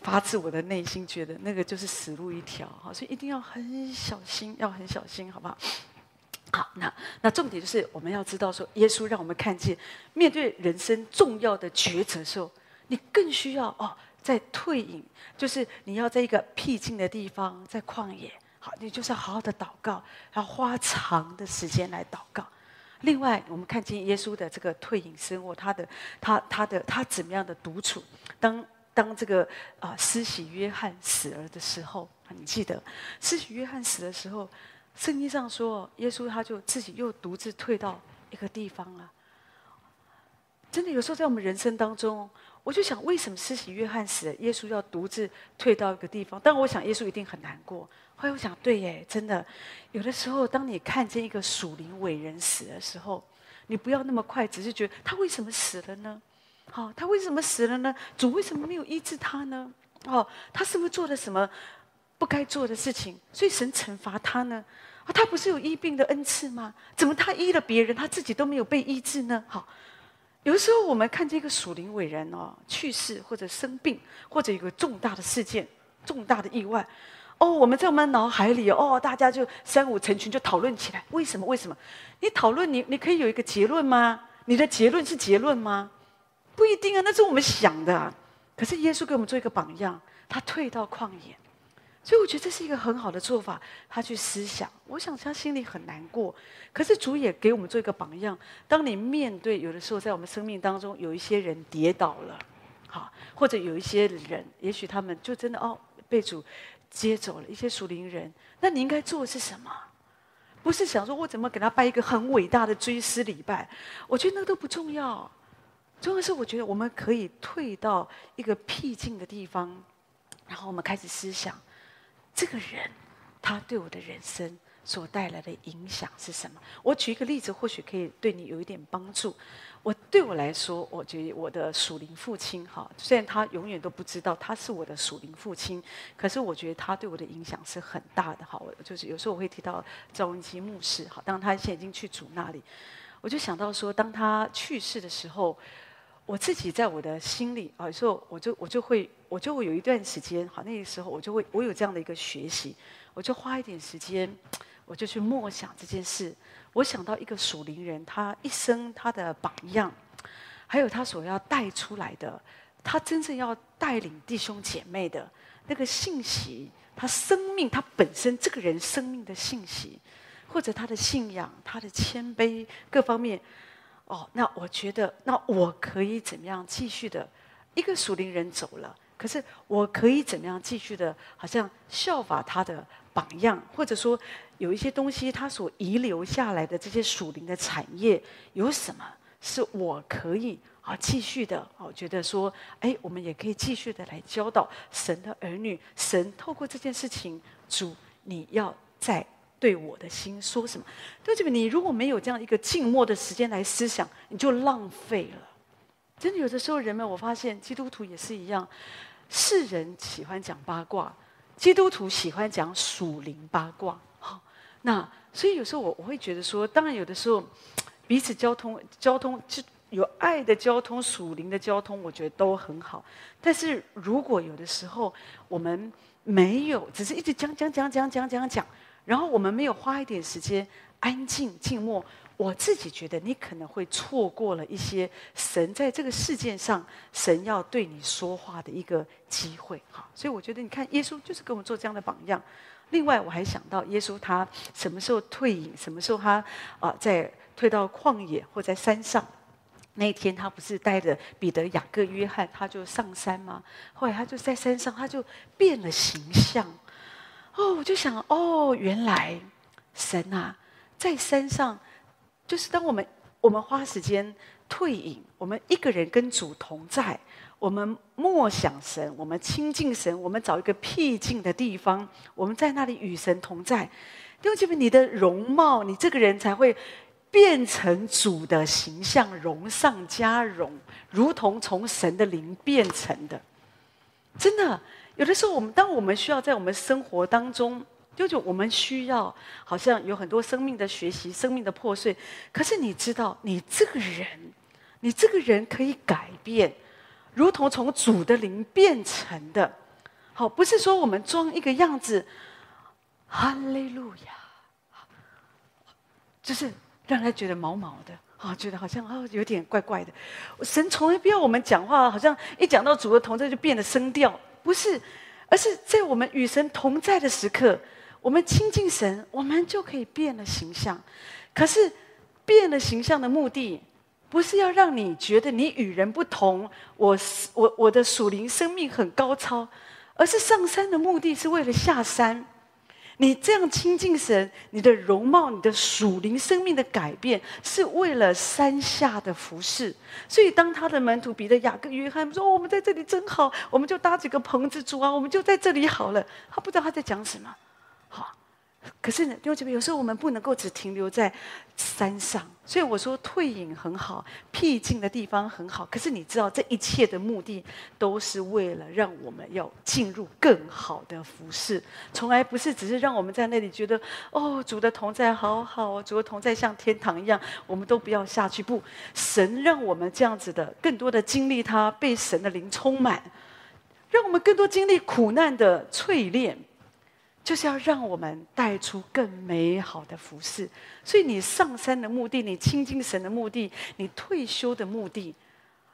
[0.00, 5.58] 发自我的内心觉得那个就是死路一条哈，所以一定要很小心，要很小心，好不好？
[6.50, 9.76] 好，那那重点就是我们要知道说，耶稣让我们看见，
[10.14, 12.50] 面对人生重要的抉择的时候，
[12.86, 15.04] 你更需要哦，在退隐，
[15.36, 20.02] 就是你要在一个僻静的地方，在旷野，好，你就是要好好的祷告，
[20.34, 22.46] 要花长的时间来祷告。
[23.02, 25.88] 另外，我们看见耶稣的这个退隐生活，他的
[26.20, 28.02] 他他的他怎么样的独处？
[28.40, 29.46] 当当这个
[29.78, 32.82] 啊施洗约翰死了的时候，你记得
[33.20, 34.48] 施洗约翰死的时候，
[34.98, 39.08] 圣经上说，耶稣他就自己又独自退到一个地方了。
[40.72, 42.28] 真的，有时候在我们人生当中，
[42.64, 46.40] 我就想，为什么施洗约翰死了，耶稣要独自退到一个地方？
[46.42, 47.88] 但我想，耶稣一定很难过。
[48.16, 49.46] 后来我想，对耶，真的，
[49.92, 53.22] 有的时候，当你看见一个属灵伟人死的时候，
[53.68, 56.20] 你不要那么快，只是觉得他为什么死了呢？
[56.72, 57.94] 好，他为什么死了呢？
[58.16, 59.72] 主为什么没有医治他呢？
[60.06, 61.48] 哦，他是不是做了什么
[62.18, 64.64] 不该做的事情，所以神惩罚他呢？
[65.12, 66.72] 他不是有医病的恩赐吗？
[66.96, 69.42] 怎么他医了别人，他自己都没有被医治呢？
[69.48, 69.66] 好。
[70.44, 75.66] 有的时候，我们看这个属灵伟人哦，去世或者生病，或者有个重大的事件、
[76.06, 76.86] 重大的意外，
[77.36, 81.04] 哦，我们在我们脑海里哦，大家就三五成群就讨论起来。
[81.10, 81.44] 为什么？
[81.44, 81.76] 为什么？
[82.20, 84.20] 你讨论，你你可以有一个结论吗？
[84.46, 85.90] 你的结论是结论吗？
[86.54, 88.14] 不一定啊，那是我们想的。
[88.56, 91.36] 可是耶稣给我们做一个榜样，他退到旷野。
[92.02, 94.70] 所以我觉得这是一个很好的做法，他去思想。
[94.86, 96.34] 我想他心里很难过，
[96.72, 98.38] 可是主也给我们做一个榜样。
[98.66, 102.38] 当你面对有的时候，在我们生命当中有一些人跌倒了，
[102.86, 105.78] 好，或者有一些人，也许他们就真的哦
[106.08, 106.42] 被主
[106.88, 109.70] 接走了，一些属灵人，那你应该做的是什么？
[110.62, 113.68] 不是想说我怎么给他拜一个很伟大的追思礼拜？
[114.06, 115.30] 我觉得那个都不重要。
[116.00, 119.76] 重要的是，我觉得我们可以退到一个僻静的地方，
[120.46, 121.54] 然后我们开始思想。
[122.38, 122.88] 这个人，
[123.42, 126.60] 他对我的人生所带来的影响是什么？
[126.84, 129.34] 我举一个例子，或许可以对你有一点帮助。
[129.82, 135.82] 我对我来说，我觉得我的属灵父亲，哈，虽然他永远都不知道他是我的属灵父亲，
[136.16, 138.44] 可是我觉得他对我的影响是很大的。
[138.44, 142.62] 哈，我就是有时候我会提到赵文基牧师，哈，当他现在已经去主那里，
[143.20, 145.58] 我就想到说，当他去世的时候。
[146.28, 152.76] 我自己在我的心里啊，有时候我就我就会我就会有一段时间，好，那个时候我就会我有这样的一个学习，
[153.14, 154.30] 我就花一点时间，
[154.84, 156.34] 我就去默想这件事。
[156.74, 159.90] 我想到一个属灵人，他一生他的榜样，
[160.66, 162.38] 还有他所要带出来的，
[162.84, 165.26] 他真正要带领弟兄姐妹的
[165.66, 169.98] 那个信息，他生命他本身这个人生命的信息，
[170.46, 173.40] 或者他的信仰、他的谦卑各方面。
[174.08, 177.28] 哦，那我觉得，那我可以怎么样继续的？
[177.74, 181.14] 一个属灵人走了，可是我可以怎么样继续的？
[181.36, 184.18] 好像效法他的榜样，或者说
[184.56, 188.20] 有一些东西，他所遗留下来的这些属灵的产业，
[188.54, 189.04] 有什么
[189.42, 191.68] 是我可以啊继续的？
[191.76, 192.50] 我觉得说，
[192.80, 195.78] 哎，我们也可以继续的来教导神的儿女。
[195.94, 197.94] 神透过这件事情，主
[198.24, 199.24] 你要在。
[199.60, 200.86] 对我的心说什么？
[201.24, 205.48] 对这个，你如果没有这样一个静默的时间来思想，你就浪费了。
[206.18, 208.66] 真的，有的时候人们，我发现基督徒也是一样，
[209.28, 211.12] 世人喜欢讲八卦，
[211.56, 213.98] 基督徒喜欢讲属灵八卦。
[214.18, 214.40] 好，
[214.82, 217.42] 那所以有时候我我会觉得说，当然有的时候
[218.06, 223.04] 彼此交通、交通就有爱的交通、属灵的交通，我觉得都很好。
[223.40, 225.12] 但是如果有的时候
[225.48, 225.92] 我们
[226.24, 228.66] 没有，只是一直讲讲讲讲讲讲讲。
[229.08, 230.68] 然后我们没有花一点时间
[231.00, 232.04] 安静静默，
[232.36, 240.06] 我自己觉得你可能会错过了一些神在这个世界上神要对你说话的一个机会哈。
[240.14, 242.42] 所以我觉得你看耶稣就是给我们做这样的榜样。
[242.90, 246.44] 另外我还想到耶稣他什么时候退隐，什么时候他
[246.78, 249.26] 啊、在退到旷野或在山上，
[249.94, 253.62] 那天他不是带着彼得、雅各、约翰，他就上山吗？
[253.94, 255.24] 后来他就在山上，他就
[255.56, 256.66] 变了形象。
[257.58, 259.36] 哦，我就想，哦，原来
[259.92, 260.56] 神啊，
[260.96, 261.76] 在山上，
[262.46, 263.04] 就是当我们
[263.40, 264.32] 我们花时间
[264.68, 267.18] 退隐，我们一个人跟主同在，
[267.58, 273.90] 我们默想神，我们亲近神，我们找一个僻静的地方，我们在那里与神同在，
[274.44, 276.76] 因为这边你的容貌，你这个人才会
[277.28, 280.70] 变成主的形象，荣上加荣，
[281.10, 283.42] 如同从神的灵变成的，
[284.38, 284.80] 真的。
[285.18, 292.16] 有的时候，我们当我们需要在我们生活当中，就是我们需要，好像有很多生命的学习、生命的破碎。
[292.52, 294.52] 可是你知道，你这个人，
[295.00, 296.72] 你这个人可以改变，
[297.34, 299.74] 如同从主的灵变成的。
[300.34, 302.24] 好，不是说我们装一个样子，
[303.26, 304.32] 哈利路亚，
[306.40, 306.72] 就是
[307.08, 310.12] 让他觉得毛毛的，啊，觉得好像啊有点怪怪的。
[310.62, 314.38] 神从来不要我们讲话，好像一讲到主的同在就变了声调。
[314.62, 315.00] 不是，
[315.48, 317.78] 而是在我们与神同在的时刻，
[318.20, 321.00] 我们亲近神，我们就可以变了形象。
[321.54, 321.90] 可是
[322.44, 323.80] 变了形象的目的，
[324.28, 327.18] 不是要让你觉得你与人不同，我
[327.54, 329.66] 我我的属灵生命很高超，
[330.14, 332.44] 而是上山的目的是为了下山。
[333.18, 339.94] 你这样亲近神，你的容貌、你的属灵生命的改变，是为了山下的服饰。
[340.28, 347.54] 所以，当他的门徒彼得、雅各、约翰说：“，我们在这里真好，我们就搭几个棚子住啊，我们就在这里好了。”他不知道他在讲什么。
[348.08, 348.34] 好。
[349.00, 351.32] 可是呢，弟兄姐妹，有时候我们不能够只停留在
[351.76, 352.42] 山上。
[352.64, 355.86] 所以我说，退隐很好，僻静的地方很好。
[355.90, 357.64] 可是你知道，这一切的目的
[357.98, 363.98] 都是为了让我们要进入更好的服侍，从来不是只是让我们在那里觉得
[364.30, 368.62] 哦，主的同在好好，主的同在像天堂一样，我们都不要下去。
[368.62, 368.82] 不，
[369.14, 373.22] 神让我们这样子的，更多的经历他被神的灵充满，
[374.10, 376.56] 让我们更多经历苦难的淬炼。
[377.48, 380.68] 就是要让我们带出更美好的服饰，
[381.02, 385.34] 所以你上山的目的，你亲近神的目的，你退休的目的，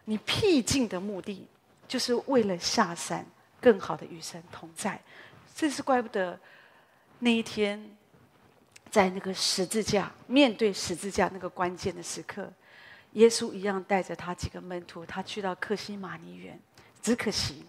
[0.07, 1.47] 你僻静的目的，
[1.87, 3.25] 就是为了下山，
[3.61, 5.01] 更好的与神同在。
[5.55, 6.37] 这是怪不得
[7.21, 7.89] 那一天，
[8.91, 12.53] 在那个十字架面对十字架那个关键的时刻，
[13.13, 16.59] 耶稣一样带着他几个门徒，他去到克西马尼园，
[17.01, 17.65] 只可惜。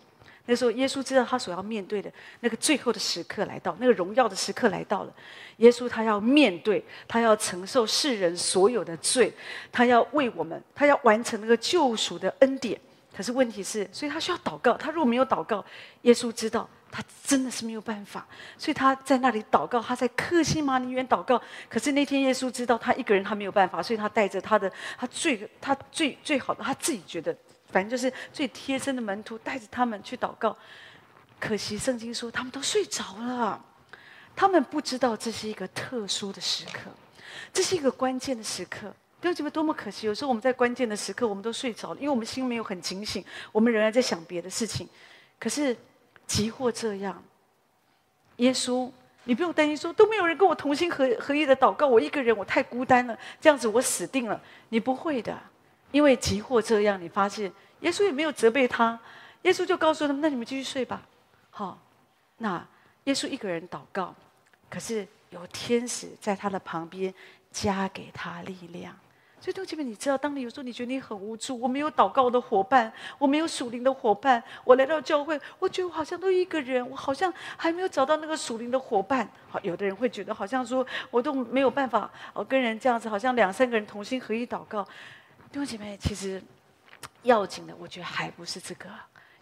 [0.47, 5.13] 那时候，耶稣知道他所要面对的那个最后的时刻来到，那个荣耀的时刻来到了。
[5.57, 9.33] 耶稣他要面对，他要承受世人所有的罪，
[9.71, 12.79] 他要为我们，他要完成那个救赎的恩典。
[13.15, 14.73] 可是问题是，所以他需要祷告。
[14.77, 15.65] 他如果没有祷告，
[16.01, 18.27] 耶稣知道他真的是没有办法，
[18.57, 21.41] 所以他在那里祷告，他在客西马尼园祷告。
[21.67, 27.35] 可是那天耶稣知道他一个人他没有办法，所以他带着他的他最他最最好的他自己觉得。
[27.69, 30.55] 反正就是最贴身的门徒带着他们去祷告，
[31.39, 33.63] 可惜圣经说他们都睡着了，
[34.35, 36.89] 他们不知道这是一个特殊的时刻，
[37.51, 38.93] 这是一个关键的时刻。
[39.21, 40.05] 弟兄姐妹，多么可惜！
[40.05, 44.87] 有时候我们在关键的时刻，我们都睡着了，因为我们心没有很警醒，我们仍然在想别的事情。
[45.39, 45.75] 可是，
[46.27, 47.23] 即或这样，
[48.35, 48.91] 耶稣，
[49.23, 54.39] 你不用担心说都没有人跟我同心合合一的祷告，我一个人我太孤单了，这样子我死定了。
[54.69, 55.35] 你不会的，
[55.95, 57.49] 因为即或这样，你发现。
[57.79, 58.99] 耶稣也没有责备他，
[59.43, 61.01] 耶稣就告诉他们：“那你们继续睡吧。”
[61.51, 61.77] 好，
[62.37, 62.61] 那
[63.05, 64.13] 耶稣一个人祷告，
[64.69, 67.13] 可是有天使在他的旁边
[67.49, 68.93] 加给他力量。
[69.39, 79.29] 所以，弟兄姐妹，你知道，当你有时候你觉得你很无助，我没有祷告的伙伴，我没有属灵的伙伴，我来到教会，我觉得我好像都一个人，我好像还没有找到那个属灵的伙伴。
[79.47, 84.87] 好，有的人会觉得好像说我都没有办法我，跟人这样子，好像两三个人同心合一祷告。
[85.55, 86.43] 弟兄姐妹，其实。
[87.23, 88.89] 要紧的，我觉得还不是这个。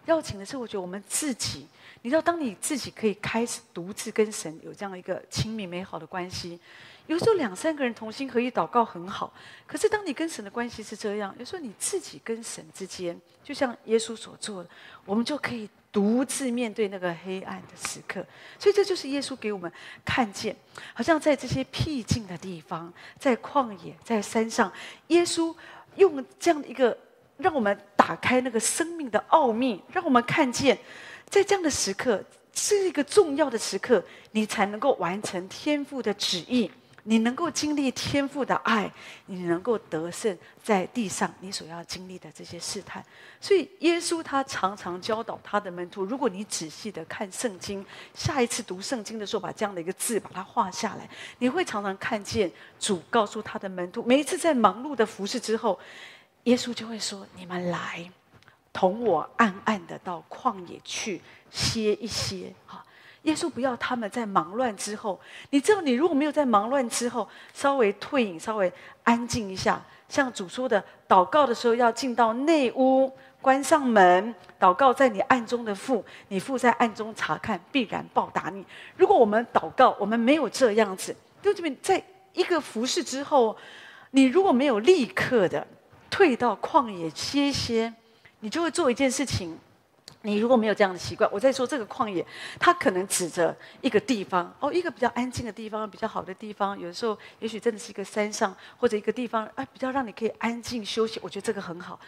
[0.05, 1.67] 要紧的是，我觉得我们自己，
[2.03, 6.59] 你知道，当你自己可以开始独自跟神有这样一个亲密美好的关系，
[7.07, 9.33] 有时候两三个人同心合一祷告很好。
[9.65, 14.69] 可是，当你跟神的关系是这样，有时候你自己跟神之间，就像耶稣所做的，
[15.05, 18.23] 我们就可以独自面对那个黑暗的时刻。
[18.59, 19.69] 所以，这就是耶稣给我们
[20.05, 20.55] 看见，
[20.93, 24.71] 好像在这些僻静的地方，在旷野，在山上，
[25.07, 25.53] 耶稣
[25.95, 26.97] 用这样的一个。
[27.37, 30.77] 让我们打开那个生命的奥秘，让我们看见，
[31.27, 32.23] 在这样的时刻
[32.53, 36.69] 是一个重要的时刻，你才能够完成天父的旨意，
[37.03, 38.91] 你能够经历天父的爱，
[39.25, 43.03] 你能够得胜在地上你所要经历的这些试探。
[43.39, 55.79] 所以，耶稣他常常教导他的门徒，如果你仔细的看圣经，下一次读圣经的时候，把这样的一个字把它画下来，你会常常看见主告诉他的门徒，每一次在忙碌的服侍之后。
[56.45, 58.11] 耶稣就会说：“你们来，
[58.73, 62.85] 同我暗暗的到旷野去歇一歇。”哈，
[63.23, 65.19] 耶稣不要他们在忙乱之后。
[65.49, 68.71] 你知道，你如果没有在忙乱之后稍微退隐、稍微
[69.03, 73.11] 安静一下，像主说的，祷告的时候要进到内屋，
[73.41, 78.65] 关上门，祷告在你暗中的父，你父在暗中查看，必然报答你。
[78.95, 82.01] 如果我们祷告，我们没有这样子，就这边在
[82.33, 83.55] 一个服侍之后，
[84.11, 85.65] 你如果没有立刻的。
[86.09, 87.91] 退到旷野歇歇，
[88.41, 89.57] 你就会做一件事情。
[90.25, 92.25] 你如果没有这样的习惯，我在说这个旷野，
[92.57, 96.79] 它可能指着一个地方哦，一个比较安静的地方，比较好的地方。
[96.79, 101.19] 有的时候，也许真的是一个山上或者一个地方，哎，比较让你可以安静休息。
[101.21, 101.99] 我觉得这个很好。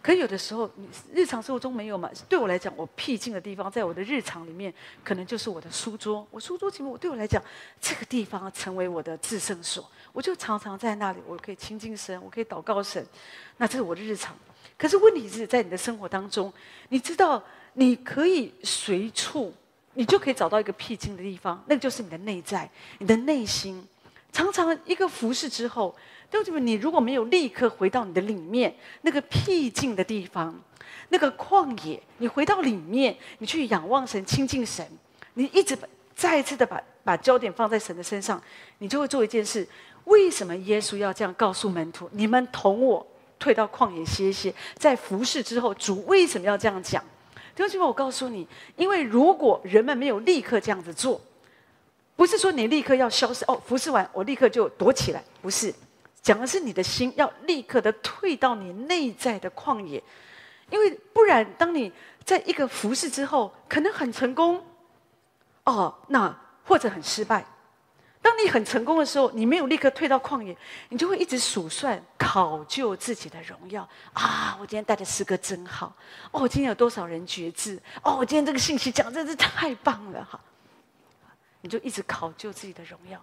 [0.00, 2.10] 可有的时候，你日常生活中没有嘛？
[2.26, 4.72] 对我来讲，我僻静的地方，在我的日常里面，
[5.04, 6.26] 可能就是我的书桌。
[6.30, 7.42] 我书桌，其实我对我来讲，
[7.78, 9.86] 这个地方成为我的至圣所。
[10.14, 13.06] 我就常常在那里，我可以亲近神，我可以祷告神。
[13.58, 14.34] 那这是我的日常。
[14.78, 16.52] 可是问题是在你的生活当中，
[16.88, 17.42] 你知道，
[17.78, 19.54] 你可以随处，
[19.94, 22.68] 你就可以找到一个僻静的地方，那个就是你的内在，
[22.98, 23.86] 你的内心。
[24.32, 25.94] 常常一个服侍之后，
[26.28, 30.60] 弟兄姊妹，你如果没有立刻回到你的里面那个僻静的地方，
[31.10, 34.84] 那个旷野，你回到里面，你去仰望神、亲近神，
[35.34, 35.78] 你一直
[36.16, 38.42] 再一次的把把焦点放在神的身上，
[38.78, 39.64] 你就会做一件事。
[40.06, 42.10] 为什么耶稣要这样告诉门徒？
[42.12, 43.06] 你们同我
[43.38, 47.00] 退到旷野歇歇，在服侍之后，主为什么要这样讲？
[47.58, 48.46] 弟兄姊妹，我告诉你，
[48.76, 51.20] 因为如果人们没有立刻这样子做，
[52.14, 55.74] 不是说你立刻要消失哦，服侍完我立刻就躲起来，不是，
[56.22, 60.00] 讲的是你的心要立刻的退到你内在的旷野，
[60.70, 61.92] 因为不然，当你
[62.24, 64.64] 在一个服侍之后，可能很成功，
[65.64, 66.32] 哦，那
[66.64, 67.44] 或者很失败。
[68.28, 70.54] 当你很成功的时候，你没有立刻退到旷野，
[70.90, 74.54] 你就会一直数算、考究自己的荣耀啊！
[74.60, 75.96] 我今天带的诗歌真好
[76.30, 76.46] 哦！
[76.46, 78.18] 今天有多少人觉知哦！
[78.18, 80.38] 我今天这个信息讲真是太棒了哈！
[81.62, 83.18] 你就一直考究自己的荣耀。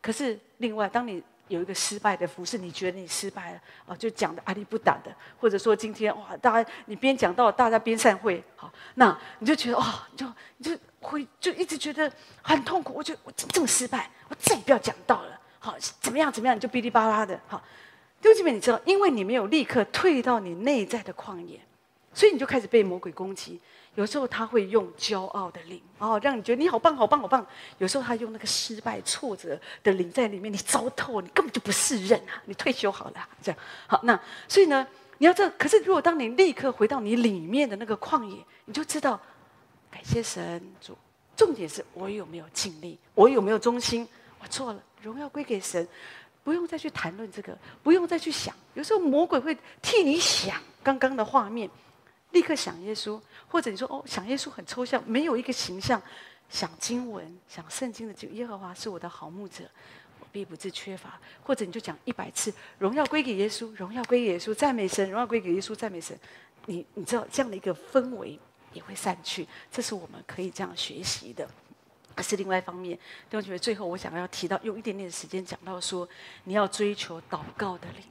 [0.00, 3.94] 可是另外，当你有一个失败的服饰，你觉得你失败了啊？
[3.96, 10.26] 就讲的阿里不打的，或者说今天哇，大家你边讲到大家边散会，好，那你就觉得哦，你就
[10.56, 12.10] 你就会就一直觉得
[12.42, 12.92] 很痛苦。
[12.94, 15.40] 我觉得我这么失败，我再也不要讲道了。
[15.58, 17.38] 好，怎么样怎么样，你就哔哩吧啦的。
[17.46, 17.62] 好，
[18.20, 21.60] 弟兄姐妹，你知道，因为你没有立刻退到你内在的旷野，
[22.12, 23.60] 所以你就开始被魔鬼攻击。
[23.94, 27.44] 有时候他会用骄傲的灵哦，让你觉得你好棒、好棒、好棒。
[27.78, 32.40] 有时候他用那个失败、挫折的灵在里面，你糟透，你根本就不是人啊！
[32.44, 33.98] 你退休好了，这样好。
[34.04, 34.86] 那所以呢，
[35.18, 38.36] 你要知道，可是如果当你立刻回到你里面的那个旷野，
[38.66, 39.20] 你就知道，
[39.90, 40.96] 感谢神主。
[41.36, 44.06] 重点是我有没有尽力，我有没有忠心。
[44.40, 45.86] 我错了，荣耀归给神，
[46.42, 48.54] 不用再去谈论这个，不用再去想。
[48.74, 51.68] 有时候魔鬼会替你想刚刚的画面。
[52.32, 53.18] 立刻想耶稣，
[53.48, 56.00] 或者你说哦，想耶稣很抽象，没有一个形象。
[56.50, 59.64] 想经文，想圣经的就耶和华是我的好牧者，
[60.20, 61.18] 我必不致缺乏。
[61.42, 66.18] 或者你就讲一百次，荣耀归给耶稣，荣耀归给耶稣，赞美神，荣耀归给耶稣，赞美神。
[66.66, 68.38] 你你知道这样的一个氛围
[68.72, 71.48] 也会散去，这是我们可以这样学习的。
[72.14, 76.08] 可是另外一方面，弟兄姐妹，最后我想要提到，用一点点时间讲到说，
[76.44, 78.02] 你要追求祷告的灵。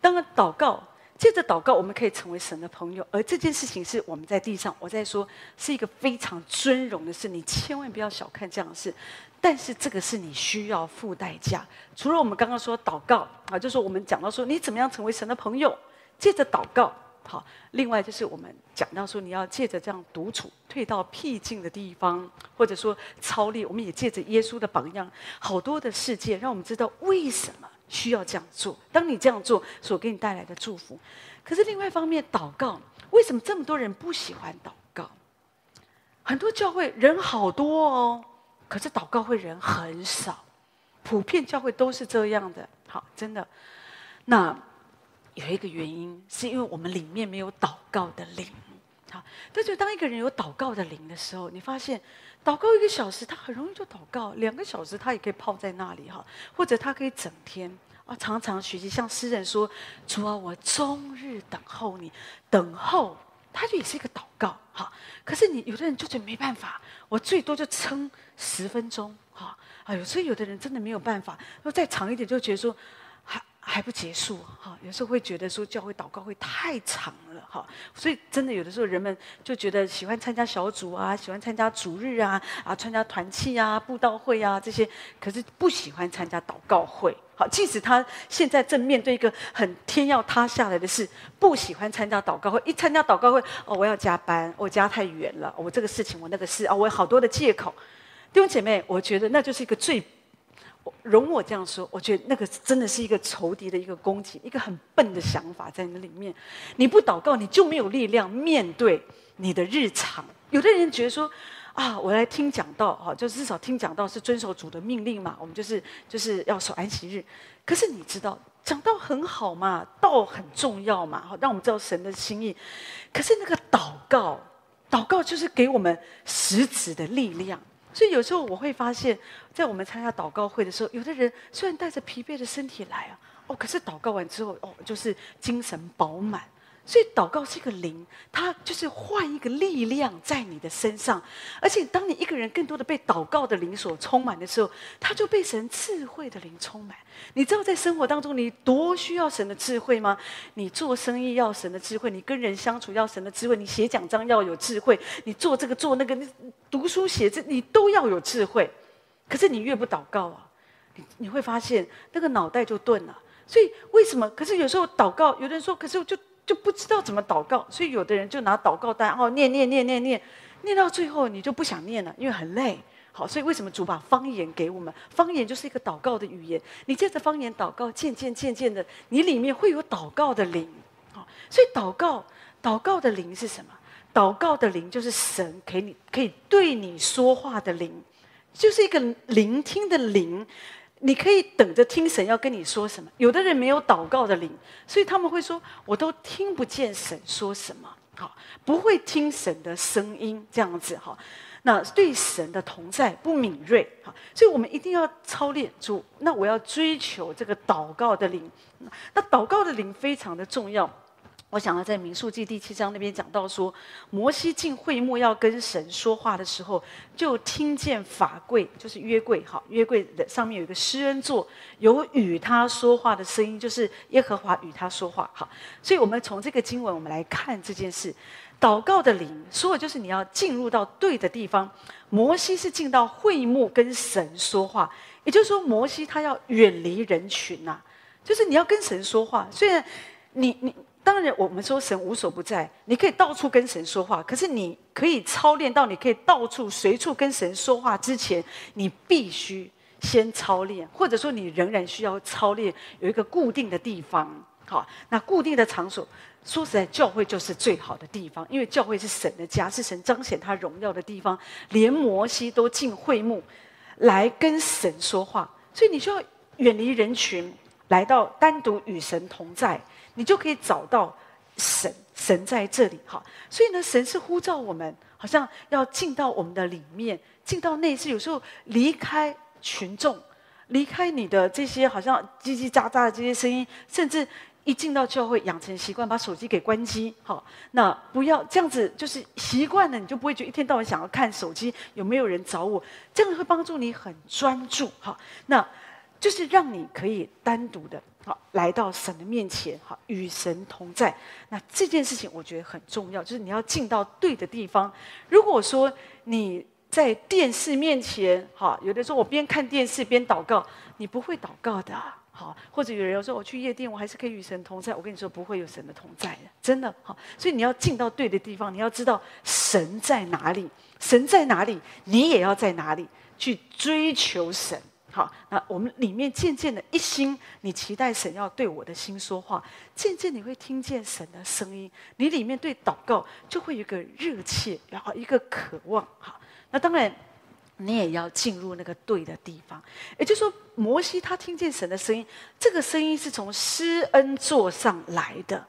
[0.00, 0.82] 当然，祷告。
[1.16, 8.92] 借着祷告，我们可以成为神的朋友，而这件事情是我们在地上，我在说是一个非常尊荣的事，你千万不要小看这样的事。
[9.40, 11.64] 但是这个是你需要付代价。
[11.94, 15.78] 除了我们刚刚说祷告啊，就是我们讲到说你怎么样成为神的朋友，
[16.18, 16.92] 借着祷告
[17.28, 17.44] 好。
[17.72, 27.68] 另外就是我们讲到说你要借着这样独处，退到僻静的地方，或者说操练，我们也借着耶稣的榜样，好多的事件让我们知道为什么。
[27.86, 28.76] 需要这样做。
[28.90, 30.98] 当你这样做，所给你带来的祝福。
[31.44, 35.08] 可是另外一方面，祷告为什么这么多人不喜欢祷告？
[36.22, 38.24] 很多教会人好多哦，
[38.68, 40.42] 可是祷告会人很少。
[41.02, 42.66] 普遍教会都是这样的。
[42.88, 43.46] 好，真的。
[44.24, 44.58] 那
[45.34, 48.46] 有一个原因，是因为我们里面没有祷告的灵。
[49.10, 49.22] 好，
[49.52, 52.00] 但是当一个人有祷告的灵的时候，你发现。
[52.44, 56.22] 祷告一个小时，他很容易就祷告；两个小时，他也可以泡在那里哈，
[56.54, 57.74] 或者他可以整天
[58.04, 58.86] 啊，常常学习。
[58.86, 59.66] 像诗人说
[60.06, 62.12] ：“主啊，我终日等候你，
[62.50, 63.16] 等候。”
[63.50, 64.92] 他就也是一个祷告哈。
[65.24, 66.78] 可是你有的人就觉得没办法，
[67.08, 69.56] 我最多就撑十分钟哈。
[69.84, 72.76] 啊，有时候有的人真的没有办法，说再长一点就觉得说。
[73.66, 84.86] 还不结束哈，有时候会觉得说教会祷告会太长了哈，所以真的有的时候人们就觉得喜欢参加小组啊，喜欢参加主日啊，啊参加团契啊、布道会啊这些，
[85.18, 87.16] 可是不喜欢参加祷告会。
[87.36, 91.08] 好，即使他现在正面对一个很天要塌下来的事，
[91.38, 97.74] 不喜欢参加祷告会，一参加祷告会哦，我要加班，我家太远了，我这个事情我那个事啊，我有好多的借口。
[98.32, 100.04] 弟兄姐妹，我觉得那就是一个最。
[101.02, 106.34] 容我这样说，我觉得那个真的是一个仇敌的一个攻击，一个很笨的想法在那里面。
[106.76, 109.02] 你不祷告，你就没有力量面对
[109.36, 110.24] 你的日常。
[110.50, 111.30] 有的人觉得说，
[111.72, 117.24] 啊，我来听讲道，哈，就至少听讲道是遵守主的命令嘛，我们就是就是要守安息日。
[117.66, 122.54] 可是你知道，讲道很好嘛，道很重要嘛，好，让我们知道神的心意。
[123.12, 124.38] 可是那个祷告，
[124.90, 127.60] 祷告就是给我们实质的力量。
[127.94, 129.18] 所以有时候我会发现，
[129.52, 136.42] 在我们参加祷告会的时候，有的人虽然带着疲惫的身体来啊，哦，可是祷告完之后，哦，就是精神饱满。
[136.86, 141.22] 所以祷告是一个灵，它就是换一个力量在你的身上。
[141.60, 144.70] 而且当你一个人更多的被祷告的灵所充满的时候，
[145.00, 146.94] 他就被神智慧的灵充满。
[147.32, 150.16] 你知道在生活当中你多需要神的智慧吗？
[150.54, 156.28] 你做生意要神的智慧，你跟人相处要神的智慧，你写讲章要有智慧，你做这个做那个，你
[156.70, 158.70] 读书写字你都要有智慧。
[159.26, 160.46] 可是你越不祷告啊，
[160.96, 163.18] 你你会发现那个脑袋就钝了。
[163.46, 164.28] 所以为什么？
[164.30, 166.14] 可是有时候祷告，有的人说，可是我就
[166.46, 167.66] 就不知道怎么祷告。
[167.68, 170.20] 所以有的人就拿祷告单哦，念念念念念，
[170.62, 172.78] 念到最后你就不想念了，因为很累。
[173.12, 174.92] 好，所以为什么主把方言给我们？
[175.10, 176.60] 方言就是一个祷告的语言。
[176.86, 180.68] 你借着方言祷告，渐渐渐渐的，你里面会有祷告的灵。
[181.12, 182.24] 好，所以祷告，
[182.60, 183.70] 祷告的灵是什么？
[184.12, 188.02] 祷告的灵就是神给你可以对你说话的灵，
[188.52, 190.46] 就是一个聆听的灵。
[191.06, 193.10] 你可以等着听神要跟你说什么。
[193.18, 194.50] 有的人没有祷告的灵，
[194.86, 198.34] 所以他们会说：“我都听不见神说什么。”好，
[198.64, 201.16] 不会听神的声音，这样子哈。
[201.62, 206.02] 那对神的同在不敏锐，好，所以我们一定要操练主。
[206.20, 208.50] 那我要追求这个祷告的灵，
[209.12, 210.88] 那祷告的灵非常的重要。
[211.54, 213.72] 我想要在民数记第七章那边讲到说，
[214.10, 216.82] 摩西进会幕要跟神说话的时候，
[217.14, 221.46] 就听见法柜，就是约柜，好，约柜的上面有一个施恩座，
[221.78, 225.48] 有与他说话的声音，就是耶和华与他说话，好。
[225.80, 228.12] 所以我们从这个经文，我们来看这件事。
[228.60, 231.70] 祷告的灵说的就是你要进入到对的地方。
[232.10, 234.90] 摩西是进到会幕跟神说话，
[235.22, 237.80] 也就是说，摩西他要远离人群呐、
[238.24, 239.46] 就是你要跟神说话。
[239.52, 239.84] 虽然
[240.32, 240.74] 你你
[241.04, 248.42] 当然我们说神无所不在，你可以到处跟神说话，可是你可以操练到你可以到处随处跟神说话之前，
[248.72, 254.28] 你必须先操练，或者说你仍然需要操练有一个固定的地方。
[254.66, 256.08] 好，那固定的场所。
[256.42, 261.38] 说实在，教会就是最好的地方，因为教会是神的家，是神彰显他荣耀的地方。
[261.70, 263.42] 连摩西都进会幕
[263.96, 266.22] 来跟神说话，所以你需要
[266.58, 267.50] 远离人群，
[267.88, 269.80] 来到单独与神同在，
[270.14, 271.16] 你就可以找到
[271.56, 271.92] 神。
[272.14, 278.08] 神在这里，哈，所以呢，神是呼召我们，好像要进到我们的里面，进到内室。
[278.08, 280.16] 有时候离开群众，
[280.68, 284.26] 离开你的这些好像叽叽喳喳的这些声音，甚至。
[284.62, 287.14] 一进到教会，养成习惯，把手机给关机。
[287.22, 292.82] 好，那不要这样子，就是习惯了，你就不会觉得一天到晚想要看手机，有没有人找我？
[293.12, 294.90] 这样会帮助你很专注。
[295.00, 295.68] 好，那
[296.18, 301.14] 就是让你可以单独的，好来到神的面前，好与神同在。
[301.50, 304.92] 那这件事情我觉得很重要，就是你要进到对的地方。
[305.28, 305.92] 如果说
[306.24, 310.64] 你在电视面前，哈，有的时候我边看电视边祷告，
[310.96, 311.94] 你不会祷告的。
[312.36, 314.92] 好，或者有人说我去夜店，我还是可以与神同在。
[314.92, 316.92] 我跟你说，不会有神的同在的，真的。
[317.02, 320.68] 好，所以你要进到对的地方，你要知道神在哪里，
[320.98, 323.06] 神在哪里，你也要在哪里
[323.38, 324.80] 去追求神。
[325.14, 329.62] 好，那我们里面渐渐的一心，你期待神要对我的心说话，
[329.94, 336.06] 渐渐你会听见神的声音，你里面对祷告就会有一个热切，然后一个渴望。
[336.18, 336.40] 好，
[336.70, 337.14] 那当然。
[337.76, 339.82] 你也要进入那个对的地方，
[340.16, 342.24] 也就是说，摩西他听见神的声音，
[342.56, 345.66] 这个声音是从施恩座上来的。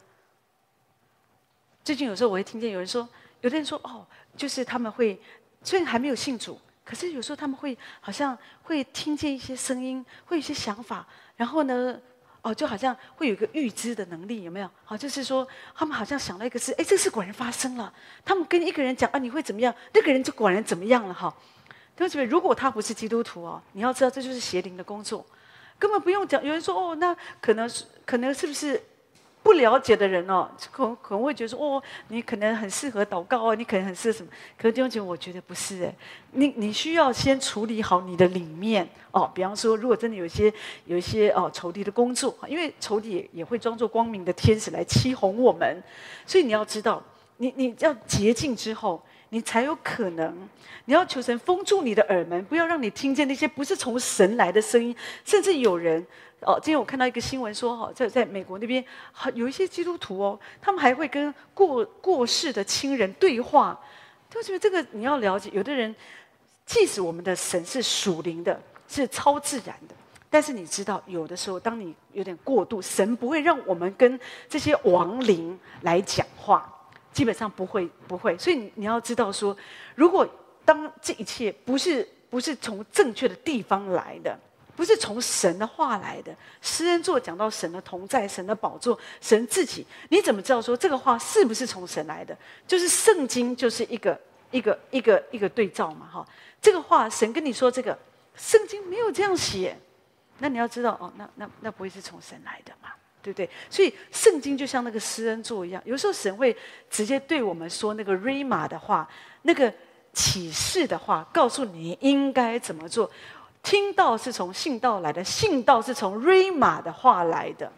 [1.83, 3.09] 最近有时候我会听见有人说，
[3.41, 4.05] 有的人说哦，
[4.37, 5.19] 就是他们会
[5.63, 11.05] 虽然还没有信主，可是有时候他们会好像会听见一些声音，会有一些想法，
[11.35, 11.99] 然后呢，
[12.41, 14.69] 哦，就好像会有一个预知的能力，有没有？
[14.83, 17.91] 好，就是说他们好像想到一个事，哎，这事果然发生了。
[18.23, 19.73] 他们跟一个人讲啊，你会怎么样？
[19.93, 21.35] 那个人就果然怎么样了，哈。
[21.97, 25.25] 对不起，如果他不是基督徒哦，你要知道这就是邪灵的工作，
[25.79, 26.43] 根本不用讲。
[26.43, 28.83] 有人说哦，那可能是可能是不是
[29.45, 34.29] 不了解的人哦，可可能会觉得说哦，你可能很适合祷告哦，你可能很适合什么？
[34.57, 35.95] 可是弟兄姐妹，我觉得不是哎，
[36.31, 39.31] 你你需要先处理好你的里面哦。
[39.35, 40.51] 比方说，如果真的有些
[40.85, 45.79] 有一些哦仇敌的工作，因为仇敌也也会装作光明的天使来欺哄我们，
[46.25, 47.03] 所以你要知道，
[47.37, 48.99] 你你要洁净之后。
[49.29, 50.33] 你才有可能，
[50.85, 54.95] 你要求神封住你的耳门，不要让你听见那些不是从神来的声音。
[55.25, 56.05] 甚至有人
[56.41, 58.83] 哦，今天我看到一个新闻说，哈，在在美国那边，
[59.33, 63.79] 有一些基督徒哦，他们还会跟过过世的亲人对话。
[64.29, 65.95] 就觉得这个你要了解，有的人
[66.65, 69.95] 即使我们的神是属灵的，是超自然的，
[70.29, 74.19] 但是你知道，有的时候当你有点过度，神不会让我们跟
[74.49, 76.69] 这些亡灵来讲话。
[77.13, 78.37] 基本上不会，不会。
[78.37, 79.55] 所以你要知道说，
[79.95, 80.27] 如果
[80.65, 84.37] 当这一切不是不是从正确的地方来的，
[84.75, 92.37] 不是从神的话来的，诗恩座讲到神的同在、神的宝座、神自己，你怎么知道说这个话是不是从神来的？
[92.67, 94.19] 就是圣经就是一个
[94.51, 96.27] 一个一个一个对照嘛，哈。
[96.61, 97.97] 这个话神跟你说这个，
[98.35, 99.77] 圣经没有这样写，
[100.39, 102.89] 那你要知道哦，那那那不会是从神来的嘛？
[103.21, 103.49] 对不对？
[103.69, 106.55] 所以圣经就像那个诗恩座一样，有时候神会
[106.89, 109.07] 直接对我们说那个瑞玛的话，
[109.43, 109.73] 那个
[110.13, 113.09] 启示的话，告诉你应该怎么做。
[113.65, 117.69] 听道是从信道来的，信道是从瑞玛的话来的。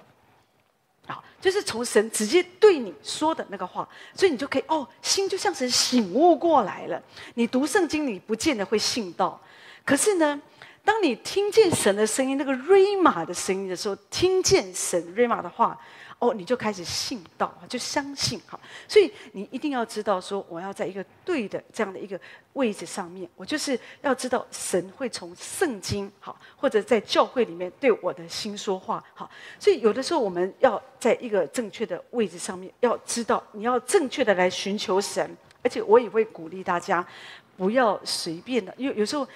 [1.07, 7.01] 啊，就是从神直接对你说的那个话，所以你就可以哦，心就像是醒悟过来了。
[7.35, 9.41] 你读圣经，你不见得会信道，
[9.85, 10.41] 可是呢，
[10.83, 15.79] 当你听见神的声音，那个瑞玛的声音的时候，听见神瑞玛的话。
[16.19, 18.59] 哦，你就开始信道，就相信哈。
[18.87, 22.19] 所以你一定要知道，说我要在一个对的这样的一个
[22.53, 29.29] 位置上面，我就是要知道神会从圣经好，或者在教会里面对我的心说话好。
[29.59, 37.05] 所以有的时候我们要在一个正确的位置上面，要知道你要正确的来寻求神，而且我也会鼓励大家
[37.55, 39.27] 不要随便的，因为有时候。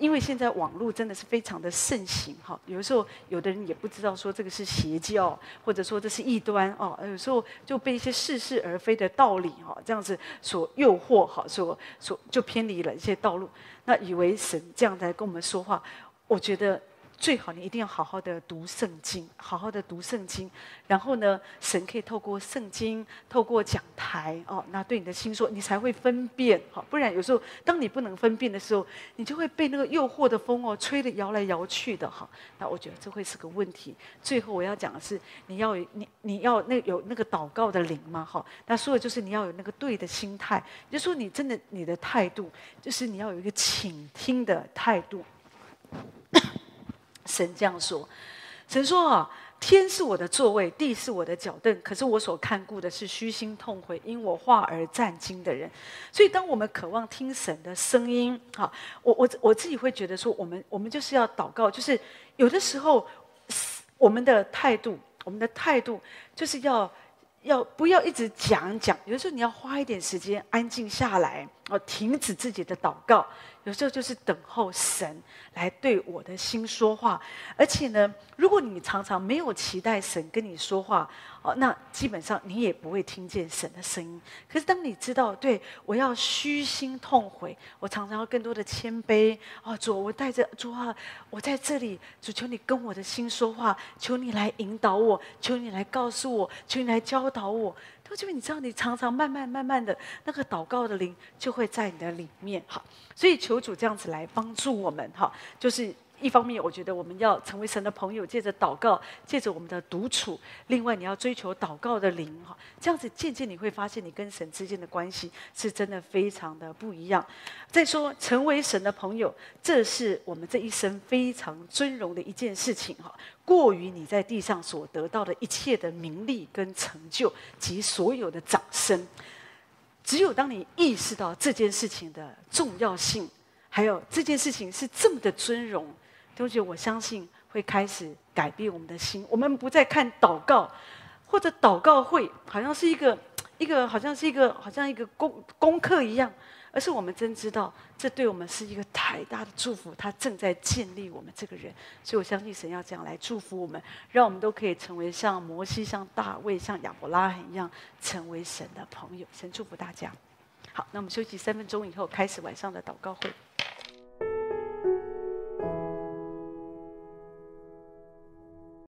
[0.00, 13.48] 因为现在网络真的是非常的盛行哈，有的时候有的人也不知道说这个是邪教，或者说这是异端哦，有时候就被一些似是而非的道理哈这样子所诱惑哈，所所就偏离了一些道路，
[13.84, 15.82] 那以为神这样在跟我们说话，
[16.26, 16.80] 我觉得。
[17.20, 20.50] 最好你一定要好好的读圣经，好好的读圣经，
[20.86, 32.26] 然后呢，神可以透过圣经，透过讲台哦，那对你的心说，你才会分辨，好，不然有时候当你不能分辨的时候，你就会被那个诱惑的风哦吹得摇来摇去的哈。
[32.58, 33.94] 那我觉得这会是个问题。
[34.22, 38.42] 最后我要讲的是，你要你你要那有那个祷告的灵嘛哈。
[38.66, 42.50] 那说的就是你要有那个对的心态，就说你真的你的态度，
[42.80, 45.22] 就是你要有一个倾听的态度。
[47.30, 48.08] 神这样说
[48.68, 51.80] ：“神说啊，天是我的座位，地是我的脚凳。
[51.82, 55.70] 可是我所看顾的是虚心痛悔、因我话而战惊的人。
[56.10, 58.70] 所以，当我们渴望听神的声音，哈，
[59.02, 61.98] 我我我自己会觉得说，我们我们就是要祷告，就是
[62.36, 63.06] 有的时候，
[63.98, 66.00] 我们的态度，我们的态度
[66.34, 66.90] 就是要
[67.42, 68.96] 要不要一直讲讲？
[69.04, 73.26] 有的时候你要花一点时间安静下来，哦，停止自己的祷告。”
[73.64, 75.22] 有时候就是等候神
[75.52, 77.20] 来对我的心说话，
[77.56, 81.08] 而且呢，如果你常常没有期待神跟你说话，
[81.42, 84.20] 哦，那基本上你也不会听见神的声音。
[84.46, 89.38] 可是当你知道，对，我要虚心痛悔，我常常要更多的谦卑。
[89.62, 90.94] 哦，主，我带着主啊，
[91.30, 97.74] 我在这里，主求你跟我的心说话，求你来引导我，求你来告诉我，求你来教导我。
[98.04, 102.84] 就因为你知道，你常常慢慢慢慢的那个祷告的灵就会在你的里面，好，
[103.14, 105.94] 所以求主这样子来帮助我们，哈，就是。
[106.20, 117.24] 一方面，我觉得我们要成为神的朋友，借着祷告，借着我们的独处；另外，你要追求祷告的灵哈，这样子渐渐你会发现，你跟神之间的关系是真的非常的不一样。
[117.70, 123.14] 再说，成为神的朋友，这是我们这一生非常尊荣的一件事情哈，
[123.44, 129.06] 过于你在地上所得到的一切的名利跟成就及所有的掌声。
[130.02, 133.28] 只有当你意识到这件事情的重要性，
[133.68, 135.86] 还有这件事情是这么的尊荣。
[136.36, 139.26] 同学，我相信会开始改变我们的心。
[139.28, 140.70] 我们不再看祷告，
[141.26, 143.16] 或者祷告会，好像是一个
[143.58, 146.32] 一个，好像是一个，好像一个功功课一样，
[146.72, 149.94] 而是我们真知道，这对我们是一个太大的祝福。
[149.98, 151.72] 他正在建立我们这个人，
[152.02, 157.70] 所以我相信神要这样来祝福我们，让我们都可以成为像摩西、像大卫、像亚伯拉罕一样，
[158.00, 159.26] 成为神的朋友。
[159.32, 160.10] 神祝福大家。
[160.72, 163.30] 好，那我们休息三分钟以后，开始晚上的祷告会。